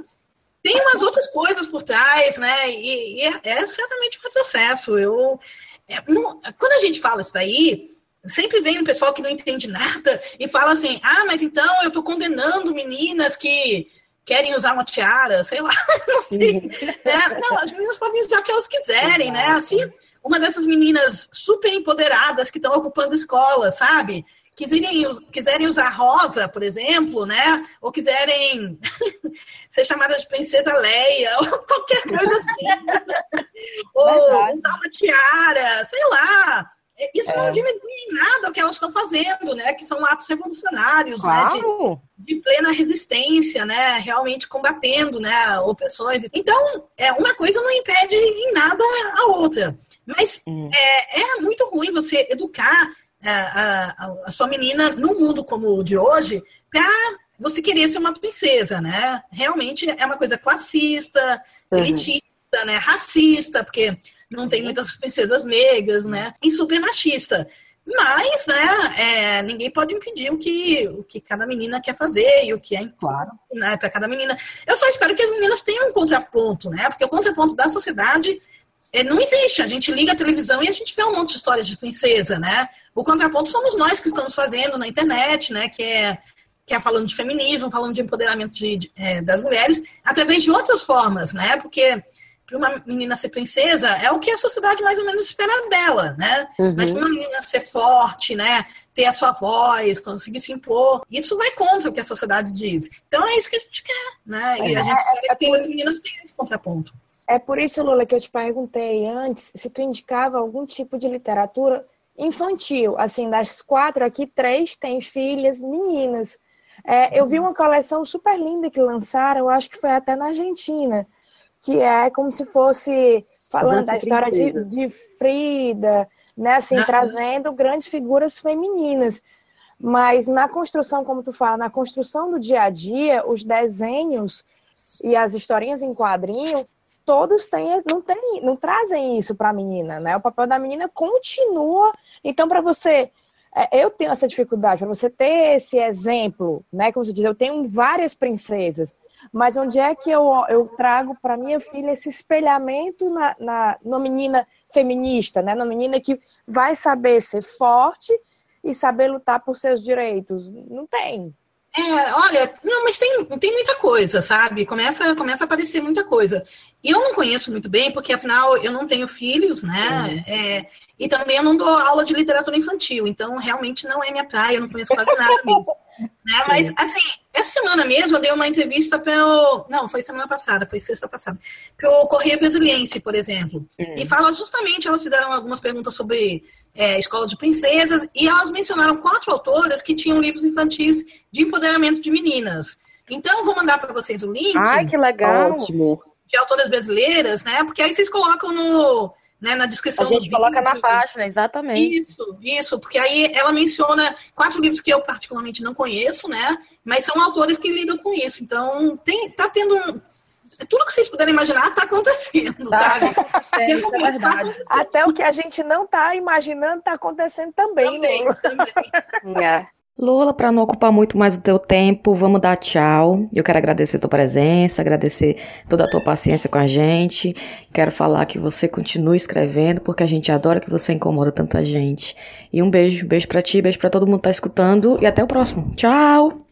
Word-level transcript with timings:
tem 0.61 0.79
umas 0.79 1.01
outras 1.01 1.25
coisas 1.31 1.65
por 1.65 1.81
trás, 1.81 2.37
né? 2.37 2.69
E, 2.69 3.15
e 3.15 3.21
é, 3.23 3.39
é 3.45 3.65
certamente 3.65 4.19
um 4.19 4.27
retrocesso. 4.27 4.95
Eu, 4.99 5.39
é, 5.87 6.03
não, 6.07 6.41
quando 6.57 6.73
a 6.73 6.85
gente 6.85 6.99
fala 6.99 7.21
isso 7.21 7.33
daí, 7.33 7.97
sempre 8.27 8.61
vem 8.61 8.79
um 8.79 8.83
pessoal 8.83 9.13
que 9.13 9.21
não 9.21 9.29
entende 9.29 9.67
nada 9.67 10.21
e 10.39 10.47
fala 10.47 10.73
assim: 10.73 10.99
ah, 11.03 11.25
mas 11.25 11.41
então 11.41 11.83
eu 11.83 11.87
estou 11.87 12.03
condenando 12.03 12.73
meninas 12.73 13.35
que 13.35 13.87
querem 14.25 14.55
usar 14.55 14.73
uma 14.73 14.83
tiara, 14.83 15.43
sei 15.43 15.61
lá, 15.61 15.71
não 16.05 16.21
sei. 16.21 16.69
É, 17.05 17.39
não, 17.39 17.57
as 17.59 17.71
meninas 17.71 17.97
podem 17.97 18.25
usar 18.25 18.39
o 18.39 18.43
que 18.43 18.51
elas 18.51 18.67
quiserem, 18.67 19.31
né? 19.31 19.47
Assim, 19.47 19.79
uma 20.21 20.37
dessas 20.37 20.65
meninas 20.65 21.29
super 21.31 21.71
empoderadas 21.71 22.51
que 22.51 22.57
estão 22.57 22.73
ocupando 22.75 23.15
escola, 23.15 23.71
sabe? 23.71 24.25
Quiserem, 24.57 25.05
quiserem 25.31 25.67
usar 25.67 25.89
rosa, 25.89 26.49
por 26.49 26.63
exemplo, 26.63 27.27
né? 27.27 27.63
Ou 27.79 27.91
quiserem 27.91 28.79
ser 29.69 29.85
chamadas 29.85 30.21
de 30.21 30.27
princesa 30.27 30.75
Leia, 30.75 31.37
ou 31.39 31.59
qualquer 31.59 32.01
coisa 32.01 32.37
assim. 32.37 33.45
ou 33.93 34.05
Verdade. 34.05 34.57
usar 34.57 34.75
uma 34.75 34.89
tiara, 34.89 35.85
sei 35.85 36.03
lá. 36.09 36.71
Isso 37.13 37.29
é. 37.29 37.37
não 37.37 37.51
diminui 37.51 37.79
em 38.09 38.13
nada 38.15 38.49
o 38.49 38.51
que 38.51 38.59
elas 38.59 38.73
estão 38.75 38.91
fazendo, 38.91 39.53
né? 39.53 39.71
Que 39.73 39.85
são 39.85 40.03
atos 40.03 40.27
revolucionários, 40.27 41.21
claro. 41.21 41.55
né? 41.55 41.99
De, 42.17 42.33
de, 42.33 42.41
plena 42.41 42.71
resistência, 42.71 43.63
né? 43.63 43.99
Realmente 43.99 44.47
combatendo, 44.47 45.19
né? 45.19 45.59
Opressões. 45.59 46.27
Então, 46.33 46.87
é, 46.97 47.11
uma 47.11 47.35
coisa 47.35 47.61
não 47.61 47.69
impede 47.69 48.15
em 48.15 48.51
nada 48.51 48.83
a 49.19 49.25
outra. 49.27 49.77
Mas 50.07 50.41
hum. 50.47 50.71
é, 50.73 51.21
é 51.21 51.35
muito 51.41 51.69
ruim 51.69 51.91
você 51.91 52.25
educar 52.31 52.91
a, 53.31 53.95
a, 53.97 54.13
a 54.25 54.31
sua 54.31 54.47
menina 54.47 54.91
no 54.91 55.19
mundo 55.19 55.43
como 55.43 55.67
o 55.69 55.83
de 55.83 55.97
hoje 55.97 56.43
para 56.71 56.87
você 57.39 57.61
querer 57.61 57.87
ser 57.87 57.99
uma 57.99 58.13
princesa, 58.13 58.81
né? 58.81 59.21
Realmente 59.31 59.89
é 59.89 60.05
uma 60.05 60.17
coisa 60.17 60.37
classista, 60.37 61.41
uhum. 61.71 61.79
elitista, 61.79 62.65
né? 62.65 62.77
Racista, 62.77 63.63
porque 63.63 63.97
não 64.29 64.47
tem 64.47 64.63
muitas 64.63 64.91
princesas 64.91 65.45
negras, 65.45 66.05
né? 66.05 66.33
E 66.43 66.49
super 66.51 66.79
machista. 66.79 67.47
Mas, 67.85 68.47
né, 68.47 68.65
é, 68.99 69.41
ninguém 69.43 69.71
pode 69.71 69.93
impedir 69.93 70.29
o 70.29 70.37
que, 70.37 70.89
o 70.89 71.03
que 71.05 71.21
cada 71.21 71.47
menina 71.47 71.79
quer 71.79 71.95
fazer 71.95 72.43
e 72.43 72.53
o 72.53 72.59
que 72.59 72.75
é 72.75 72.85
claro. 72.99 73.31
né, 73.53 73.77
para 73.77 73.89
cada 73.89 74.09
menina. 74.09 74.37
Eu 74.65 74.75
só 74.75 74.85
espero 74.89 75.15
que 75.15 75.21
as 75.21 75.31
meninas 75.31 75.61
tenham 75.61 75.89
um 75.89 75.93
contraponto, 75.93 76.69
né? 76.69 76.89
Porque 76.89 77.05
o 77.05 77.09
contraponto 77.09 77.55
da 77.55 77.69
sociedade 77.69 78.31
é, 78.31 78.41
não 79.03 79.19
existe. 79.19 79.61
A 79.61 79.67
gente 79.67 79.91
liga 79.91 80.13
a 80.13 80.15
televisão 80.15 80.63
e 80.63 80.69
a 80.69 80.71
gente 80.71 80.95
vê 80.95 81.03
um 81.03 81.13
monte 81.13 81.31
de 81.31 81.35
histórias 81.37 81.67
de 81.67 81.77
princesa, 81.77 82.39
né? 82.39 82.69
O 82.95 83.03
contraponto 83.03 83.49
somos 83.49 83.75
nós 83.75 83.99
que 83.99 84.07
estamos 84.07 84.33
fazendo 84.33 84.77
na 84.77 84.87
internet, 84.87 85.51
né? 85.51 85.69
Que 85.69 85.83
é, 85.83 86.17
que 86.65 86.73
é 86.73 86.81
falando 86.81 87.07
de 87.07 87.15
feminismo, 87.15 87.71
falando 87.71 87.93
de 87.93 88.01
empoderamento 88.01 88.53
de, 88.53 88.77
de, 88.77 88.91
é, 88.95 89.21
das 89.21 89.41
mulheres, 89.41 89.81
através 90.03 90.43
de 90.43 90.51
outras 90.51 90.83
formas, 90.83 91.33
né? 91.33 91.57
Porque 91.57 92.03
para 92.45 92.57
uma 92.57 92.83
menina 92.85 93.15
ser 93.17 93.27
princesa 93.27 93.89
é 93.89 94.09
o 94.09 94.19
que 94.19 94.31
a 94.31 94.37
sociedade 94.37 94.81
mais 94.81 94.97
ou 94.97 95.05
menos 95.05 95.23
espera 95.23 95.69
dela, 95.69 96.15
né? 96.17 96.47
Uhum. 96.57 96.75
Mas 96.77 96.91
para 96.91 97.01
uma 97.01 97.09
menina 97.09 97.41
ser 97.41 97.59
forte, 97.59 98.35
né? 98.35 98.65
Ter 98.93 99.05
a 99.05 99.11
sua 99.11 99.33
voz, 99.33 99.99
conseguir 99.99 100.39
se 100.39 100.53
impor, 100.53 101.05
isso 101.11 101.37
vai 101.37 101.51
contra 101.51 101.89
o 101.89 101.93
que 101.93 101.99
a 101.99 102.05
sociedade 102.05 102.53
diz. 102.53 102.89
Então 103.07 103.27
é 103.27 103.35
isso 103.37 103.49
que 103.49 103.57
a 103.57 103.59
gente 103.59 103.83
quer, 103.83 104.11
né? 104.25 104.57
E 104.59 104.75
a 104.75 104.79
é, 104.79 104.83
gente 104.83 104.97
é, 104.97 105.13
espera 105.13 105.35
que 105.35 105.55
as 105.55 105.67
meninas 105.67 105.99
tenham 105.99 106.23
esse 106.23 106.33
contraponto. 106.33 106.93
É 107.27 107.37
por 107.37 107.59
isso, 107.59 107.83
Lula, 107.83 108.05
que 108.05 108.15
eu 108.15 108.19
te 108.21 108.29
perguntei 108.29 109.05
antes 109.05 109.51
se 109.53 109.69
tu 109.69 109.81
indicava 109.81 110.37
algum 110.37 110.65
tipo 110.65 110.97
de 110.97 111.09
literatura 111.09 111.85
infantil. 112.17 112.97
Assim, 112.97 113.29
das 113.29 113.61
quatro 113.61 114.05
aqui, 114.05 114.25
três 114.25 114.75
têm 114.75 115.01
filhas 115.01 115.59
meninas. 115.59 116.39
É, 116.85 117.19
eu 117.19 117.27
vi 117.27 117.37
uma 117.37 117.53
coleção 117.53 118.05
super 118.05 118.39
linda 118.39 118.69
que 118.69 118.79
lançaram, 118.79 119.41
eu 119.41 119.49
acho 119.49 119.69
que 119.69 119.77
foi 119.77 119.91
até 119.91 120.15
na 120.15 120.27
Argentina, 120.27 121.05
que 121.61 121.79
é 121.79 122.09
como 122.09 122.31
se 122.31 122.45
fosse 122.45 123.25
falando 123.49 123.85
da 123.85 123.97
história 123.97 124.31
de, 124.31 124.63
de, 124.63 124.89
Frida, 125.17 126.07
né? 126.37 126.55
Assim, 126.55 126.81
trazendo 126.83 127.51
grandes 127.51 127.87
figuras 127.87 128.37
femininas. 128.37 129.21
Mas 129.79 130.27
na 130.27 130.47
construção, 130.47 131.03
como 131.03 131.21
tu 131.21 131.33
fala, 131.33 131.57
na 131.57 131.69
construção 131.69 132.31
do 132.31 132.39
dia 132.39 132.63
a 132.63 132.69
dia, 132.69 133.27
os 133.27 133.43
desenhos 133.43 134.45
e 135.03 135.15
as 135.15 135.33
historinhas 135.33 135.81
em 135.81 135.93
quadrinho 135.93 136.65
todos 137.07 137.45
têm, 137.45 137.81
não, 137.89 138.01
tem, 138.01 138.41
não 138.43 138.57
trazem 138.57 139.17
isso 139.17 139.33
para 139.33 139.49
a 139.49 139.53
menina, 139.53 139.97
né? 139.97 140.17
O 140.17 140.19
papel 140.19 140.45
da 140.45 140.59
menina 140.59 140.89
continua. 140.89 141.93
Então, 142.21 142.49
para 142.49 142.59
você, 142.59 143.09
é, 143.55 143.81
eu 143.81 143.89
tenho 143.89 144.11
essa 144.11 144.27
dificuldade, 144.27 144.79
para 144.79 144.93
você 144.93 145.09
ter 145.09 145.55
esse 145.55 145.79
exemplo, 145.79 146.65
né? 146.71 146.91
Como 146.91 147.05
você 147.05 147.13
diz, 147.13 147.23
eu 147.23 147.33
tenho 147.33 147.65
várias 147.65 148.13
princesas, 148.13 148.93
mas 149.31 149.55
onde 149.55 149.79
é 149.79 149.95
que 149.95 150.11
eu, 150.11 150.29
eu 150.49 150.67
trago 150.75 151.15
para 151.21 151.37
minha 151.37 151.61
filha 151.61 151.91
esse 151.91 152.09
espelhamento 152.09 153.09
na, 153.09 153.35
na, 153.39 153.77
na 153.85 153.99
menina 153.99 154.45
feminista, 154.73 155.41
né? 155.41 155.55
Na 155.55 155.63
menina 155.63 156.01
que 156.01 156.19
vai 156.45 156.75
saber 156.75 157.21
ser 157.21 157.41
forte 157.41 158.11
e 158.61 158.75
saber 158.75 159.07
lutar 159.07 159.39
por 159.39 159.55
seus 159.55 159.81
direitos? 159.81 160.49
Não 160.49 160.85
tem. 160.85 161.33
É, 161.77 162.13
olha, 162.13 162.53
não, 162.63 162.83
mas 162.83 162.97
tem, 162.97 163.23
tem 163.39 163.51
muita 163.51 163.75
coisa, 163.75 164.19
sabe? 164.19 164.65
Começa, 164.65 165.15
começa 165.15 165.43
a 165.43 165.45
aparecer 165.45 165.79
muita 165.79 166.03
coisa. 166.03 166.43
E 166.83 166.89
eu 166.89 166.99
não 166.99 167.13
conheço 167.13 167.51
muito 167.51 167.69
bem, 167.69 167.91
porque 167.91 168.11
afinal 168.11 168.57
eu 168.57 168.71
não 168.71 168.87
tenho 168.87 169.07
filhos, 169.07 169.61
né? 169.61 170.07
Uhum. 170.09 170.33
É, 170.33 170.67
e 170.99 171.07
também 171.07 171.37
eu 171.37 171.43
não 171.43 171.55
dou 171.55 171.69
aula 171.69 172.03
de 172.03 172.13
literatura 172.13 172.57
infantil, 172.57 173.05
então 173.07 173.37
realmente 173.37 173.87
não 173.87 174.03
é 174.03 174.09
minha 174.09 174.25
praia, 174.25 174.55
eu 174.57 174.61
não 174.61 174.69
conheço 174.69 174.95
quase 174.95 175.15
nada 175.15 175.35
mesmo. 175.45 175.67
né? 176.25 176.45
Mas, 176.47 176.73
assim, 176.75 176.99
essa 177.31 177.51
semana 177.51 177.85
mesmo 177.85 178.17
eu 178.17 178.21
dei 178.21 178.31
uma 178.31 178.47
entrevista 178.47 178.97
pelo. 178.97 179.67
Não, 179.69 179.87
foi 179.87 180.01
semana 180.01 180.27
passada, 180.27 180.65
foi 180.65 180.79
sexta 180.79 181.07
passada. 181.07 181.39
Pelo 181.77 182.07
Correio 182.07 182.39
Brasiliense, 182.39 182.99
por 182.99 183.13
exemplo. 183.13 183.67
Uhum. 183.77 183.97
E 183.97 184.07
fala 184.07 184.33
justamente, 184.33 184.87
elas 184.87 185.03
fizeram 185.03 185.31
algumas 185.31 185.59
perguntas 185.59 185.93
sobre 185.93 186.43
é, 186.77 186.97
Escola 186.99 187.27
de 187.27 187.35
Princesas, 187.35 188.07
e 188.15 188.27
elas 188.27 188.51
mencionaram 188.51 188.97
quatro 188.97 189.31
autoras 189.31 189.81
que 189.81 189.95
tinham 189.95 190.21
livros 190.21 190.45
infantis 190.45 191.03
de 191.31 191.41
empoderamento 191.41 191.99
de 191.99 192.11
meninas. 192.11 192.77
Então, 193.09 193.43
vou 193.43 193.55
mandar 193.55 193.79
para 193.79 193.91
vocês 193.91 194.21
o 194.21 194.31
link. 194.31 194.55
Ai, 194.55 194.85
que 194.85 194.95
legal! 194.95 195.53
Ótimo. 195.53 196.01
De 196.27 196.37
autoras 196.37 196.69
brasileiras, 196.69 197.43
né? 197.43 197.63
Porque 197.63 197.81
aí 197.81 197.93
vocês 197.93 198.09
colocam 198.09 198.51
no, 198.51 199.13
né, 199.39 199.55
na 199.55 199.65
descrição 199.65 200.07
a 200.07 200.13
gente 200.13 200.29
coloca 200.29 200.61
na 200.61 200.75
página, 200.79 201.25
exatamente. 201.25 201.99
Isso, 201.99 202.37
isso, 202.41 202.79
porque 202.79 202.97
aí 202.97 203.31
ela 203.33 203.51
menciona 203.51 204.15
quatro 204.35 204.59
livros 204.59 204.81
que 204.81 204.91
eu 204.91 205.01
particularmente 205.01 205.63
não 205.63 205.73
conheço, 205.73 206.27
né? 206.27 206.57
Mas 206.83 207.05
são 207.05 207.21
autores 207.21 207.57
que 207.57 207.71
lidam 207.71 207.97
com 207.97 208.13
isso. 208.13 208.43
Então, 208.43 208.97
tem, 208.97 209.29
tá 209.31 209.49
tendo 209.49 209.75
um, 209.75 210.01
tudo 210.65 210.85
que 210.85 210.93
vocês 210.93 211.09
puderem 211.09 211.33
imaginar 211.33 211.67
está 211.67 211.83
acontecendo, 211.83 212.69
tá 212.69 212.77
sabe? 212.77 213.15
É, 213.57 213.71
é 213.71 213.75
verdade. 213.75 214.19
Tá 214.19 214.31
acontecendo. 214.31 214.65
Até 214.69 215.05
o 215.05 215.13
que 215.13 215.23
a 215.23 215.31
gente 215.31 215.63
não 215.63 215.85
está 215.85 216.15
imaginando 216.15 216.79
está 216.79 216.93
acontecendo 216.93 217.53
também, 217.53 217.93
também, 217.93 218.25
né? 218.25 218.33
também. 218.41 219.45
é. 219.45 219.67
Lola, 219.99 220.31
para 220.31 220.51
não 220.51 220.61
ocupar 220.61 220.91
muito 220.91 221.17
mais 221.17 221.37
o 221.37 221.41
teu 221.41 221.57
tempo, 221.57 222.13
vamos 222.13 222.39
dar 222.39 222.55
tchau. 222.55 223.27
Eu 223.33 223.43
quero 223.43 223.57
agradecer 223.57 223.97
a 223.97 223.99
tua 223.99 224.09
presença, 224.09 224.79
agradecer 224.79 225.37
toda 225.67 225.85
a 225.85 225.89
tua 225.89 226.03
paciência 226.03 226.47
com 226.47 226.59
a 226.59 226.67
gente. 226.67 227.35
Quero 227.73 227.91
falar 227.91 228.27
que 228.27 228.37
você 228.37 228.67
continue 228.67 229.17
escrevendo, 229.17 229.81
porque 229.81 230.03
a 230.03 230.07
gente 230.07 230.31
adora 230.31 230.59
que 230.59 230.69
você 230.69 230.93
incomoda 230.93 231.31
tanta 231.31 231.65
gente. 231.65 232.15
E 232.53 232.61
um 232.61 232.69
beijo, 232.69 233.07
beijo 233.07 233.27
para 233.27 233.41
ti, 233.41 233.59
beijo 233.59 233.79
para 233.79 233.89
todo 233.89 234.05
mundo 234.05 234.17
que 234.17 234.23
tá 234.23 234.29
escutando 234.29 234.99
e 235.01 235.05
até 235.07 235.23
o 235.23 235.27
próximo. 235.27 235.71
Tchau. 235.75 236.46